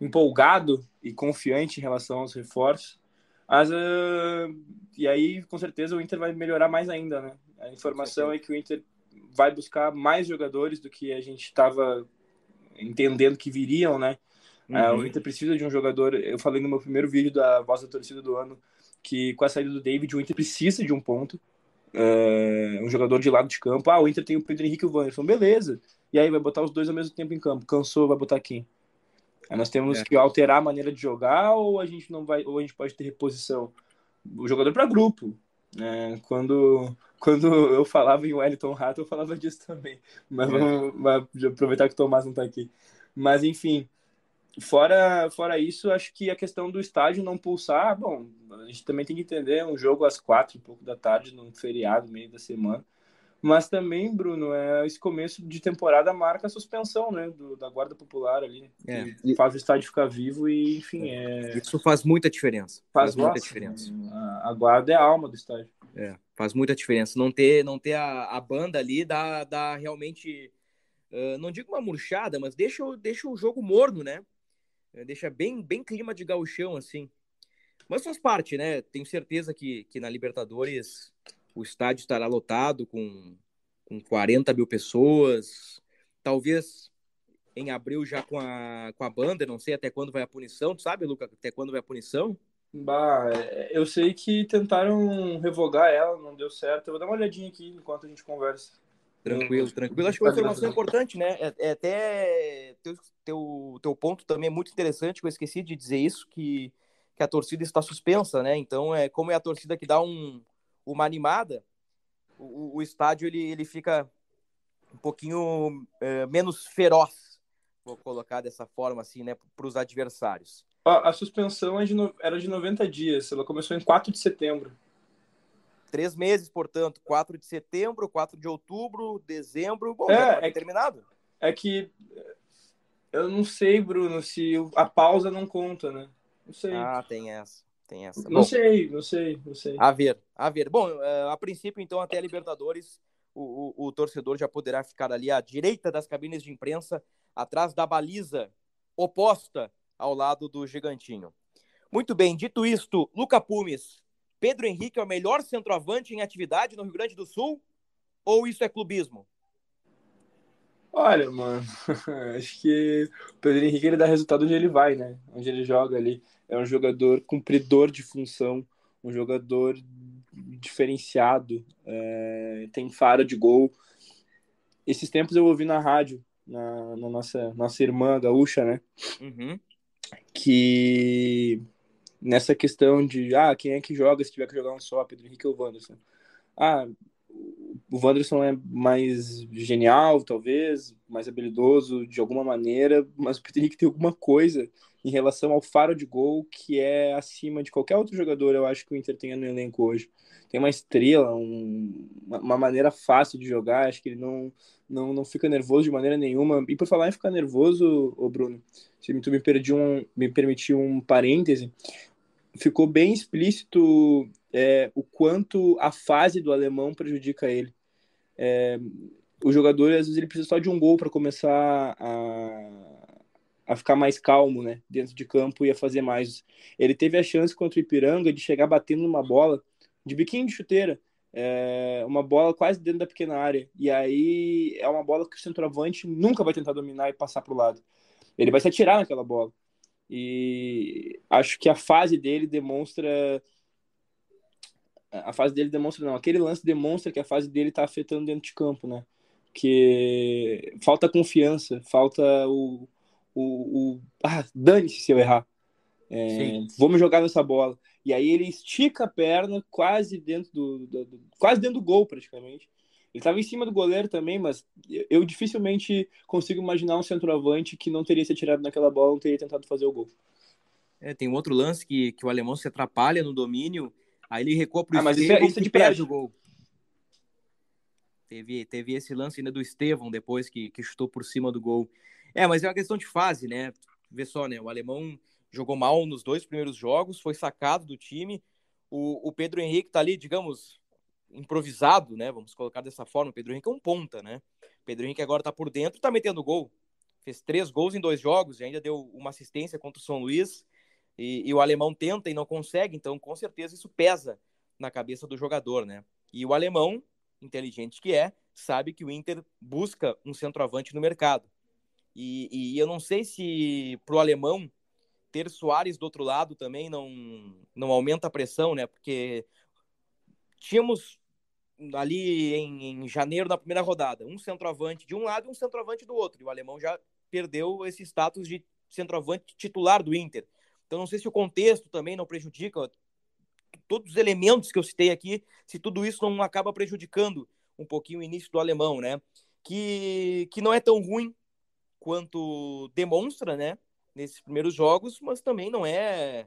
empolgado 0.00 0.86
e 1.02 1.12
confiante 1.12 1.78
em 1.78 1.82
relação 1.82 2.20
aos 2.20 2.34
reforços. 2.34 2.98
Mas, 3.52 3.70
uh, 3.70 4.56
e 4.96 5.06
aí, 5.06 5.42
com 5.42 5.58
certeza, 5.58 5.94
o 5.94 6.00
Inter 6.00 6.18
vai 6.18 6.32
melhorar 6.32 6.70
mais 6.70 6.88
ainda, 6.88 7.20
né? 7.20 7.32
A 7.60 7.68
informação 7.68 8.32
é 8.32 8.38
que 8.38 8.50
o 8.50 8.56
Inter 8.56 8.82
vai 9.30 9.54
buscar 9.54 9.92
mais 9.92 10.26
jogadores 10.26 10.80
do 10.80 10.88
que 10.88 11.12
a 11.12 11.20
gente 11.20 11.42
estava 11.42 12.08
entendendo 12.78 13.36
que 13.36 13.50
viriam, 13.50 13.98
né? 13.98 14.16
Uhum. 14.70 14.76
Uh, 14.76 14.96
o 15.00 15.06
Inter 15.06 15.22
precisa 15.22 15.54
de 15.54 15.66
um 15.66 15.70
jogador. 15.70 16.14
Eu 16.14 16.38
falei 16.38 16.62
no 16.62 16.68
meu 16.68 16.80
primeiro 16.80 17.10
vídeo 17.10 17.30
da 17.30 17.60
Voz 17.60 17.82
da 17.82 17.88
Torcida 17.88 18.22
do 18.22 18.36
Ano 18.36 18.58
que 19.02 19.34
com 19.34 19.44
a 19.44 19.50
saída 19.50 19.68
do 19.68 19.82
David, 19.82 20.16
o 20.16 20.20
Inter 20.20 20.34
precisa 20.34 20.82
de 20.82 20.94
um 20.94 21.00
ponto. 21.00 21.38
Uh, 21.92 22.82
um 22.82 22.88
jogador 22.88 23.18
de 23.18 23.28
lado 23.28 23.48
de 23.48 23.60
campo. 23.60 23.90
Ah, 23.90 24.00
o 24.00 24.08
Inter 24.08 24.24
tem 24.24 24.36
o 24.36 24.42
Pedro 24.42 24.64
Henrique 24.64 24.86
e 24.86 24.88
o 24.88 24.92
Wanderson. 24.96 25.26
Beleza. 25.26 25.78
E 26.10 26.18
aí 26.18 26.30
vai 26.30 26.40
botar 26.40 26.62
os 26.62 26.70
dois 26.70 26.88
ao 26.88 26.94
mesmo 26.94 27.14
tempo 27.14 27.34
em 27.34 27.38
campo. 27.38 27.66
Cansou, 27.66 28.08
vai 28.08 28.16
botar 28.16 28.40
quem? 28.40 28.66
Aí 29.50 29.56
nós 29.56 29.68
temos 29.68 29.98
é. 29.98 30.04
que 30.04 30.16
alterar 30.16 30.58
a 30.58 30.62
maneira 30.62 30.92
de 30.92 31.00
jogar 31.00 31.54
ou 31.54 31.80
a 31.80 31.86
gente 31.86 32.10
não 32.10 32.24
vai, 32.24 32.44
ou 32.44 32.58
a 32.58 32.60
gente 32.60 32.74
pode 32.74 32.94
ter 32.94 33.04
reposição. 33.04 33.72
O 34.36 34.46
jogador 34.46 34.72
para 34.72 34.86
grupo. 34.86 35.36
Né? 35.76 36.20
Quando, 36.26 36.96
quando 37.18 37.46
eu 37.46 37.84
falava 37.84 38.26
em 38.26 38.32
Wellington 38.32 38.72
Rato, 38.72 39.00
eu 39.00 39.06
falava 39.06 39.36
disso 39.36 39.66
também. 39.66 39.98
Mas 40.28 40.48
é. 40.48 40.52
vamos, 40.52 40.94
vamos 40.94 41.44
aproveitar 41.44 41.88
que 41.88 41.94
o 41.94 41.96
Tomás 41.96 42.24
não 42.24 42.32
está 42.32 42.42
aqui. 42.42 42.70
Mas 43.14 43.42
enfim, 43.42 43.88
fora, 44.60 45.30
fora 45.30 45.58
isso, 45.58 45.90
acho 45.90 46.12
que 46.12 46.30
a 46.30 46.36
questão 46.36 46.70
do 46.70 46.80
estádio 46.80 47.22
não 47.22 47.38
pulsar, 47.38 47.98
bom, 47.98 48.26
a 48.50 48.66
gente 48.66 48.84
também 48.84 49.04
tem 49.04 49.16
que 49.16 49.22
entender 49.22 49.64
um 49.64 49.76
jogo 49.76 50.04
às 50.04 50.20
quatro 50.20 50.56
e 50.56 50.60
pouco 50.60 50.84
da 50.84 50.96
tarde, 50.96 51.34
num 51.34 51.52
feriado, 51.52 52.10
meio 52.10 52.30
da 52.30 52.38
semana. 52.38 52.84
Mas 53.42 53.68
também, 53.68 54.14
Bruno, 54.14 54.54
é, 54.54 54.86
esse 54.86 55.00
começo 55.00 55.44
de 55.44 55.58
temporada 55.58 56.12
marca 56.12 56.46
a 56.46 56.50
suspensão 56.50 57.10
né, 57.10 57.28
do, 57.28 57.56
da 57.56 57.68
Guarda 57.68 57.92
Popular 57.92 58.44
ali. 58.44 58.70
É. 58.86 59.04
faz 59.34 59.54
o 59.54 59.56
estádio 59.56 59.88
ficar 59.88 60.06
vivo 60.06 60.48
e, 60.48 60.78
enfim. 60.78 61.10
É... 61.10 61.58
Isso 61.58 61.76
faz 61.80 62.04
muita 62.04 62.30
diferença. 62.30 62.80
Faz, 62.92 63.14
faz 63.14 63.16
muita 63.16 63.40
diferença. 63.40 63.92
A, 64.12 64.50
a, 64.50 64.54
Guarda 64.54 64.92
é 64.92 64.94
a 64.94 65.02
alma 65.02 65.28
do 65.28 65.34
estádio. 65.34 65.68
É, 65.96 66.16
faz 66.36 66.54
muita 66.54 66.72
diferença. 66.72 67.18
Não 67.18 67.32
ter, 67.32 67.64
não 67.64 67.80
ter 67.80 67.94
a, 67.94 68.26
a 68.26 68.40
banda 68.40 68.78
ali 68.78 69.04
dá, 69.04 69.42
dá 69.42 69.74
realmente. 69.74 70.52
Uh, 71.10 71.36
não 71.36 71.50
digo 71.50 71.72
uma 71.72 71.80
murchada, 71.80 72.38
mas 72.38 72.54
deixa, 72.54 72.84
deixa 72.96 73.28
o 73.28 73.36
jogo 73.36 73.60
morno, 73.60 74.04
né? 74.04 74.24
Deixa 75.04 75.28
bem, 75.28 75.60
bem 75.60 75.82
clima 75.82 76.14
de 76.14 76.24
gauchão, 76.24 76.76
assim. 76.76 77.10
Mas 77.88 78.04
faz 78.04 78.18
parte, 78.18 78.56
né? 78.56 78.82
Tenho 78.82 79.04
certeza 79.04 79.52
que, 79.52 79.84
que 79.90 79.98
na 79.98 80.08
Libertadores 80.08 81.12
o 81.54 81.62
estádio 81.62 82.02
estará 82.02 82.26
lotado 82.26 82.86
com, 82.86 83.36
com 83.84 84.00
40 84.00 84.52
mil 84.54 84.66
pessoas, 84.66 85.82
talvez 86.22 86.90
em 87.54 87.70
abril 87.70 88.04
já 88.04 88.22
com 88.22 88.38
a, 88.38 88.92
com 88.96 89.04
a 89.04 89.10
banda, 89.10 89.44
não 89.44 89.58
sei 89.58 89.74
até 89.74 89.90
quando 89.90 90.12
vai 90.12 90.22
a 90.22 90.26
punição, 90.26 90.74
tu 90.74 90.82
sabe, 90.82 91.06
Luca, 91.06 91.26
até 91.26 91.50
quando 91.50 91.70
vai 91.70 91.80
a 91.80 91.82
punição? 91.82 92.36
Bah, 92.74 93.28
eu 93.70 93.84
sei 93.84 94.14
que 94.14 94.46
tentaram 94.46 95.38
revogar 95.40 95.90
ela, 95.90 96.16
não 96.16 96.34
deu 96.34 96.48
certo. 96.48 96.88
Eu 96.88 96.92
vou 96.92 96.98
dar 96.98 97.04
uma 97.04 97.14
olhadinha 97.14 97.48
aqui 97.48 97.68
enquanto 97.68 98.06
a 98.06 98.08
gente 98.08 98.24
conversa. 98.24 98.72
Tranquilo, 99.22 99.70
tranquilo. 99.70 100.08
Acho 100.08 100.18
que 100.18 100.24
é 100.24 100.28
uma 100.28 100.32
informação 100.32 100.68
importante, 100.70 101.18
né? 101.18 101.36
É, 101.38 101.54
é 101.58 101.70
até 101.72 102.74
teu, 102.82 102.94
teu, 103.24 103.78
teu 103.82 103.94
ponto 103.94 104.24
também 104.24 104.46
é 104.46 104.50
muito 104.50 104.72
interessante, 104.72 105.20
que 105.20 105.26
eu 105.26 105.28
esqueci 105.28 105.62
de 105.62 105.76
dizer 105.76 105.98
isso, 105.98 106.26
que, 106.30 106.72
que 107.14 107.22
a 107.22 107.28
torcida 107.28 107.62
está 107.62 107.82
suspensa, 107.82 108.42
né? 108.42 108.56
Então, 108.56 108.94
é 108.94 109.06
como 109.08 109.30
é 109.30 109.34
a 109.34 109.40
torcida 109.40 109.76
que 109.76 109.86
dá 109.86 110.00
um, 110.00 110.42
uma 110.84 111.04
animada, 111.04 111.64
o, 112.38 112.76
o 112.76 112.82
estádio 112.82 113.26
ele, 113.26 113.50
ele 113.50 113.64
fica 113.64 114.08
um 114.92 114.98
pouquinho 114.98 115.86
é, 116.00 116.26
menos 116.26 116.66
feroz, 116.66 117.40
vou 117.84 117.96
colocar 117.96 118.40
dessa 118.40 118.66
forma 118.66 119.02
assim, 119.02 119.22
né, 119.22 119.36
para 119.56 119.66
os 119.66 119.76
adversários. 119.76 120.64
A 120.84 121.12
suspensão 121.12 121.80
é 121.80 121.84
de 121.84 121.94
no... 121.94 122.12
era 122.20 122.40
de 122.40 122.48
90 122.48 122.88
dias, 122.88 123.30
ela 123.30 123.44
começou 123.44 123.76
em 123.76 123.80
4 123.80 124.12
de 124.12 124.18
setembro. 124.18 124.72
Três 125.92 126.16
meses, 126.16 126.48
portanto, 126.48 127.00
4 127.04 127.38
de 127.38 127.46
setembro, 127.46 128.08
4 128.08 128.36
de 128.36 128.48
outubro, 128.48 129.22
dezembro, 129.26 129.94
bom, 129.94 130.10
é, 130.10 130.48
é 130.48 130.50
terminado. 130.50 131.04
É 131.40 131.52
que 131.52 131.90
eu 133.12 133.28
não 133.28 133.44
sei, 133.44 133.80
Bruno, 133.80 134.22
se 134.22 134.54
a 134.74 134.86
pausa 134.86 135.30
não 135.30 135.46
conta, 135.46 135.92
né? 135.92 136.08
Não 136.46 136.54
sei. 136.54 136.74
Ah, 136.74 137.04
tem 137.06 137.30
essa. 137.30 137.62
Tem 137.92 138.06
essa. 138.06 138.22
Não 138.22 138.40
Bom, 138.40 138.42
sei, 138.42 138.88
não 138.88 139.02
sei, 139.02 139.38
não 139.44 139.54
sei. 139.54 139.76
A 139.78 139.92
ver, 139.92 140.18
a 140.34 140.48
ver. 140.48 140.70
Bom, 140.70 140.88
eh, 140.88 141.28
a 141.30 141.36
princípio, 141.36 141.82
então, 141.82 142.00
até 142.00 142.16
a 142.16 142.22
Libertadores, 142.22 142.98
o, 143.34 143.74
o, 143.76 143.88
o 143.88 143.92
torcedor 143.92 144.38
já 144.38 144.48
poderá 144.48 144.82
ficar 144.82 145.12
ali 145.12 145.30
à 145.30 145.42
direita 145.42 145.92
das 145.92 146.06
cabines 146.06 146.42
de 146.42 146.50
imprensa, 146.50 147.04
atrás 147.36 147.74
da 147.74 147.86
baliza 147.86 148.50
oposta 148.96 149.70
ao 149.98 150.14
lado 150.14 150.48
do 150.48 150.66
Gigantinho. 150.66 151.34
Muito 151.92 152.14
bem, 152.14 152.34
dito 152.34 152.64
isto, 152.64 153.10
Luca 153.14 153.38
Pumes, 153.38 154.02
Pedro 154.40 154.66
Henrique 154.66 154.98
é 154.98 155.02
o 155.02 155.06
melhor 155.06 155.42
centroavante 155.42 156.14
em 156.14 156.22
atividade 156.22 156.76
no 156.76 156.84
Rio 156.84 156.92
Grande 156.92 157.14
do 157.14 157.26
Sul? 157.26 157.62
Ou 158.24 158.46
isso 158.46 158.64
é 158.64 158.70
clubismo? 158.70 159.26
Olha, 160.92 161.30
mano, 161.30 161.62
acho 162.36 162.60
que 162.60 163.08
o 163.30 163.34
Pedro 163.40 163.64
Henrique 163.64 163.86
ele 163.86 163.96
dá 163.96 164.04
resultado 164.04 164.44
onde 164.44 164.52
ele 164.52 164.68
vai, 164.68 164.94
né? 164.94 165.18
Onde 165.32 165.48
ele 165.48 165.64
joga 165.64 165.96
ali 165.96 166.22
é 166.48 166.58
um 166.58 166.66
jogador 166.66 167.22
cumpridor 167.22 167.90
de 167.90 168.02
função, 168.02 168.66
um 169.02 169.10
jogador 169.10 169.74
diferenciado, 170.32 171.64
é, 171.86 172.68
tem 172.72 172.90
faro 172.90 173.24
de 173.24 173.36
gol. 173.36 173.72
Esses 174.86 175.08
tempos 175.08 175.34
eu 175.34 175.46
ouvi 175.46 175.64
na 175.64 175.80
rádio, 175.80 176.22
na, 176.46 176.96
na 176.96 177.08
nossa, 177.08 177.54
nossa 177.54 177.82
irmã 177.82 178.20
gaúcha, 178.20 178.62
né? 178.62 178.80
Uhum. 179.18 179.58
Que 180.34 181.62
nessa 182.20 182.54
questão 182.54 183.06
de 183.06 183.34
ah, 183.34 183.56
quem 183.56 183.72
é 183.72 183.80
que 183.80 183.94
joga 183.94 184.22
se 184.22 184.30
tiver 184.30 184.46
que 184.46 184.54
jogar 184.54 184.74
um 184.74 184.80
só, 184.80 185.04
Pedro 185.04 185.26
Henrique 185.26 185.46
ou 185.46 185.56
Wanderson? 185.56 185.96
Ah, 186.54 186.86
o 187.90 187.98
Wanderson 188.06 188.42
é 188.42 188.58
mais 188.64 189.42
genial, 189.50 190.22
talvez, 190.24 190.96
mais 191.06 191.28
habilidoso 191.28 192.06
de 192.06 192.20
alguma 192.20 192.42
maneira, 192.42 193.06
mas 193.16 193.36
o 193.36 193.42
Henrique 193.54 193.76
tem 193.76 193.86
alguma 193.86 194.12
coisa 194.14 194.68
em 195.04 195.10
relação 195.10 195.52
ao 195.52 195.60
faro 195.60 195.94
de 195.94 196.06
gol 196.06 196.46
que 196.50 196.78
é 196.78 197.12
acima 197.14 197.62
de 197.62 197.70
qualquer 197.70 197.96
outro 197.96 198.16
jogador, 198.16 198.54
eu 198.54 198.64
acho 198.64 198.86
que 198.86 198.94
o 198.94 198.96
Inter 198.96 199.16
tem 199.16 199.36
no 199.36 199.44
elenco 199.44 199.84
hoje. 199.84 200.08
Tem 200.48 200.58
uma 200.58 200.70
estrela, 200.70 201.34
um, 201.34 202.08
uma 202.26 202.56
maneira 202.56 202.90
fácil 202.90 203.38
de 203.38 203.46
jogar, 203.46 203.88
acho 203.88 204.02
que 204.02 204.10
ele 204.10 204.20
não, 204.20 204.52
não, 204.88 205.12
não 205.12 205.24
fica 205.24 205.48
nervoso 205.48 205.84
de 205.84 205.90
maneira 205.90 206.16
nenhuma. 206.16 206.64
E 206.68 206.76
por 206.76 206.86
falar 206.86 207.08
em 207.08 207.12
ficar 207.12 207.30
nervoso, 207.30 208.14
ô 208.16 208.28
Bruno, 208.28 208.62
se 209.00 209.12
tu 209.20 209.30
me, 209.30 209.40
perdi 209.40 209.74
um, 209.74 210.04
me 210.16 210.30
permitiu 210.30 210.78
um 210.78 211.00
parêntese, 211.00 211.72
ficou 212.56 212.86
bem 212.86 213.12
explícito 213.12 214.28
é, 214.52 214.90
o 214.94 215.02
quanto 215.02 215.76
a 215.80 215.90
fase 215.90 216.40
do 216.40 216.52
alemão 216.52 216.94
prejudica 216.94 217.50
ele. 217.50 217.74
É, 218.36 218.78
o 219.44 219.52
jogador, 219.52 219.90
às 219.92 220.06
vezes, 220.06 220.16
ele 220.16 220.26
precisa 220.26 220.48
só 220.48 220.58
de 220.58 220.68
um 220.68 220.78
gol 220.78 220.96
para 220.96 221.10
começar 221.10 221.96
a, 221.98 223.02
a 223.66 223.76
ficar 223.76 223.96
mais 223.96 224.18
calmo, 224.18 224.62
né, 224.62 224.82
dentro 224.88 225.14
de 225.14 225.24
campo 225.24 225.64
e 225.64 225.70
a 225.70 225.74
fazer 225.74 226.02
mais. 226.02 226.44
Ele 226.78 226.94
teve 226.94 227.18
a 227.18 227.22
chance 227.22 227.54
contra 227.54 227.78
o 227.78 227.82
Ipiranga 227.82 228.32
de 228.32 228.40
chegar 228.40 228.66
batendo 228.66 229.02
numa 229.02 229.22
bola 229.22 229.62
de 230.04 230.14
biquinho 230.14 230.46
de 230.46 230.52
chuteira, 230.52 231.00
é, 231.32 232.04
uma 232.06 232.22
bola 232.22 232.54
quase 232.54 232.80
dentro 232.80 233.00
da 233.00 233.06
pequena 233.06 233.36
área. 233.36 233.68
E 233.78 233.90
aí 233.90 234.76
é 234.78 234.88
uma 234.88 235.02
bola 235.02 235.28
que 235.28 235.36
o 235.36 235.40
centroavante 235.40 236.06
nunca 236.06 236.44
vai 236.44 236.52
tentar 236.52 236.72
dominar 236.72 237.08
e 237.08 237.12
passar 237.14 237.42
para 237.42 237.54
o 237.54 237.56
lado. 237.56 237.82
Ele 238.36 238.50
vai 238.50 238.60
se 238.60 238.68
atirar 238.68 238.98
naquela 238.98 239.24
bola. 239.24 239.52
E 240.10 241.20
acho 241.30 241.58
que 241.58 241.68
a 241.68 241.74
fase 241.74 242.18
dele 242.18 242.46
demonstra 242.46 243.42
a 245.12 245.32
fase 245.32 245.54
dele 245.54 245.68
demonstra 245.68 246.04
não, 246.04 246.14
aquele 246.14 246.38
lance 246.38 246.64
demonstra 246.64 247.12
que 247.12 247.20
a 247.20 247.24
fase 247.24 247.48
dele 247.48 247.68
está 247.68 247.84
afetando 247.84 248.26
dentro 248.26 248.42
de 248.42 248.54
campo, 248.54 248.86
né? 248.86 249.04
Que 249.52 250.74
falta 250.82 251.08
confiança, 251.08 251.82
falta 251.90 252.22
o, 252.48 252.88
o, 253.34 253.42
o 253.94 254.00
ah, 254.24 254.44
dane-se 254.54 255.00
se 255.00 255.12
eu 255.12 255.18
errar. 255.18 255.46
É, 256.10 256.60
vamos 256.78 256.98
jogar 256.98 257.20
nessa 257.20 257.42
bola. 257.42 257.78
E 258.04 258.12
aí 258.12 258.30
ele 258.30 258.48
estica 258.48 259.04
a 259.04 259.08
perna 259.08 259.64
quase 259.70 260.18
dentro 260.18 260.50
do, 260.52 260.78
do, 260.86 261.04
do 261.04 261.20
quase 261.38 261.60
dentro 261.60 261.80
do 261.80 261.84
gol 261.84 262.06
praticamente. 262.06 262.68
Ele 263.14 263.20
estava 263.20 263.38
em 263.38 263.42
cima 263.42 263.66
do 263.66 263.72
goleiro 263.72 264.08
também, 264.08 264.38
mas 264.38 264.64
eu 265.10 265.22
dificilmente 265.24 266.08
consigo 266.26 266.62
imaginar 266.62 266.98
um 266.98 267.02
centroavante 267.02 267.76
que 267.76 267.90
não 267.90 268.02
teria 268.02 268.24
se 268.24 268.32
atirado 268.32 268.62
naquela 268.62 268.90
bola, 268.90 269.12
não 269.12 269.18
teria 269.18 269.38
tentado 269.38 269.66
fazer 269.66 269.84
o 269.84 269.92
gol. 269.92 270.08
É, 270.98 271.12
tem 271.12 271.28
um 271.28 271.34
outro 271.34 271.54
lance 271.54 271.86
que, 271.86 272.12
que 272.12 272.24
o 272.24 272.30
alemão 272.30 272.56
se 272.56 272.66
atrapalha 272.66 273.22
no 273.22 273.34
domínio, 273.34 273.92
aí 274.32 274.42
ele 274.42 274.54
recua 274.54 274.82
para 274.82 274.96
o 274.96 275.00
ah, 275.00 275.02
mas 275.02 275.18
isso 275.18 275.30
é, 275.30 275.44
isso 275.44 275.58
é 275.58 275.62
de 275.62 275.68
perde 275.68 276.00
o 276.00 276.06
gol. 276.06 276.32
Teve, 278.26 278.64
teve 278.64 278.94
esse 278.94 279.14
lance 279.14 279.40
ainda 279.40 279.52
do 279.52 279.60
Estevão 279.60 280.10
depois 280.10 280.48
que, 280.48 280.70
que 280.70 280.82
chutou 280.82 281.06
por 281.06 281.22
cima 281.22 281.52
do 281.52 281.60
gol. 281.60 281.86
É, 282.34 282.46
mas 282.46 282.64
é 282.64 282.68
uma 282.68 282.72
questão 282.72 282.96
de 282.96 283.06
fase, 283.06 283.46
né? 283.46 283.74
Vê 284.10 284.24
só, 284.24 284.48
né? 284.48 284.58
O 284.58 284.70
alemão 284.70 285.18
jogou 285.50 285.76
mal 285.76 286.06
nos 286.06 286.22
dois 286.22 286.46
primeiros 286.46 286.74
jogos, 286.74 287.20
foi 287.20 287.34
sacado 287.34 287.84
do 287.84 287.94
time. 287.94 288.42
O, 288.90 289.28
o 289.28 289.32
Pedro 289.32 289.60
Henrique 289.60 289.90
tá 289.90 290.00
ali, 290.00 290.16
digamos, 290.16 290.80
improvisado, 291.30 292.16
né? 292.16 292.32
Vamos 292.32 292.54
colocar 292.54 292.80
dessa 292.80 293.04
forma. 293.04 293.30
O 293.30 293.34
Pedro 293.34 293.52
Henrique 293.52 293.68
é 293.68 293.72
um 293.72 293.78
ponta, 293.78 294.22
né? 294.22 294.40
O 294.62 294.84
Pedro 294.86 295.04
Henrique 295.04 295.20
agora 295.20 295.42
tá 295.42 295.52
por 295.52 295.68
dentro, 295.68 296.00
tá 296.00 296.10
metendo 296.10 296.42
gol. 296.42 296.72
Fez 297.20 297.42
três 297.42 297.70
gols 297.70 297.94
em 297.94 298.00
dois 298.00 298.18
jogos 298.18 298.60
e 298.60 298.64
ainda 298.64 298.80
deu 298.80 299.10
uma 299.12 299.28
assistência 299.28 299.78
contra 299.78 300.00
o 300.00 300.04
São 300.04 300.20
Luís. 300.20 300.64
E, 301.18 301.48
e 301.48 301.54
o 301.54 301.60
alemão 301.60 301.94
tenta 301.94 302.30
e 302.30 302.34
não 302.34 302.46
consegue, 302.46 302.96
então 302.96 303.18
com 303.18 303.34
certeza 303.36 303.74
isso 303.74 303.88
pesa 303.88 304.38
na 304.78 304.90
cabeça 304.90 305.26
do 305.26 305.36
jogador, 305.36 305.84
né? 305.84 306.04
E 306.32 306.44
o 306.46 306.54
alemão, 306.54 307.02
inteligente 307.40 308.00
que 308.00 308.14
é, 308.14 308.32
sabe 308.54 308.92
que 308.92 309.04
o 309.04 309.10
Inter 309.10 309.44
busca 309.60 310.16
um 310.24 310.32
centroavante 310.32 310.94
no 310.94 311.00
mercado. 311.00 311.48
E, 312.14 312.48
e 312.74 312.78
eu 312.78 312.86
não 312.86 313.00
sei 313.00 313.24
se 313.24 314.00
para 314.04 314.16
o 314.16 314.18
alemão 314.18 314.70
ter 315.30 315.48
Soares 315.50 315.96
do 315.96 316.04
outro 316.04 316.22
lado 316.22 316.54
também 316.54 316.90
não, 316.90 317.08
não 317.74 317.90
aumenta 317.90 318.26
a 318.26 318.30
pressão, 318.30 318.74
né? 318.74 318.86
Porque 318.86 319.46
tínhamos 320.58 321.18
ali 321.94 322.54
em, 322.54 323.02
em, 323.02 323.08
janeiro, 323.08 323.48
na 323.48 323.58
primeira 323.58 323.80
rodada, 323.80 324.24
um 324.26 324.38
centroavante 324.38 325.06
de 325.06 325.14
um 325.14 325.24
lado 325.24 325.46
e 325.46 325.50
um 325.50 325.54
centroavante 325.54 326.04
do 326.04 326.14
outro. 326.14 326.40
E 326.40 326.44
o 326.44 326.50
alemão 326.50 326.78
já 326.78 326.98
perdeu 327.30 327.84
esse 327.86 328.02
status 328.04 328.46
de 328.46 328.64
centroavante 328.88 329.56
titular 329.56 330.02
do 330.02 330.14
Inter. 330.14 330.46
Então 330.92 331.00
não 331.00 331.06
sei 331.06 331.18
se 331.18 331.26
o 331.26 331.32
contexto 331.32 331.88
também 331.88 332.16
não 332.16 332.26
prejudica 332.26 332.92
todos 333.88 334.10
os 334.10 334.16
elementos 334.18 334.70
que 334.70 334.78
eu 334.78 334.82
citei 334.82 335.08
aqui, 335.08 335.42
se 335.66 335.78
tudo 335.78 336.04
isso 336.04 336.20
não 336.28 336.42
acaba 336.42 336.70
prejudicando 336.70 337.48
um 337.78 337.86
pouquinho 337.86 338.20
o 338.20 338.22
início 338.22 338.52
do 338.52 338.60
alemão, 338.60 339.00
né? 339.00 339.18
Que, 339.64 340.50
que 340.52 340.60
não 340.60 340.70
é 340.70 340.80
tão 340.80 341.00
ruim 341.00 341.34
quanto 341.98 342.90
demonstra, 342.94 343.56
né, 343.56 343.78
nesses 344.14 344.42
primeiros 344.42 344.74
jogos, 344.74 345.18
mas 345.22 345.40
também 345.40 345.70
não 345.70 345.86
é 345.86 346.46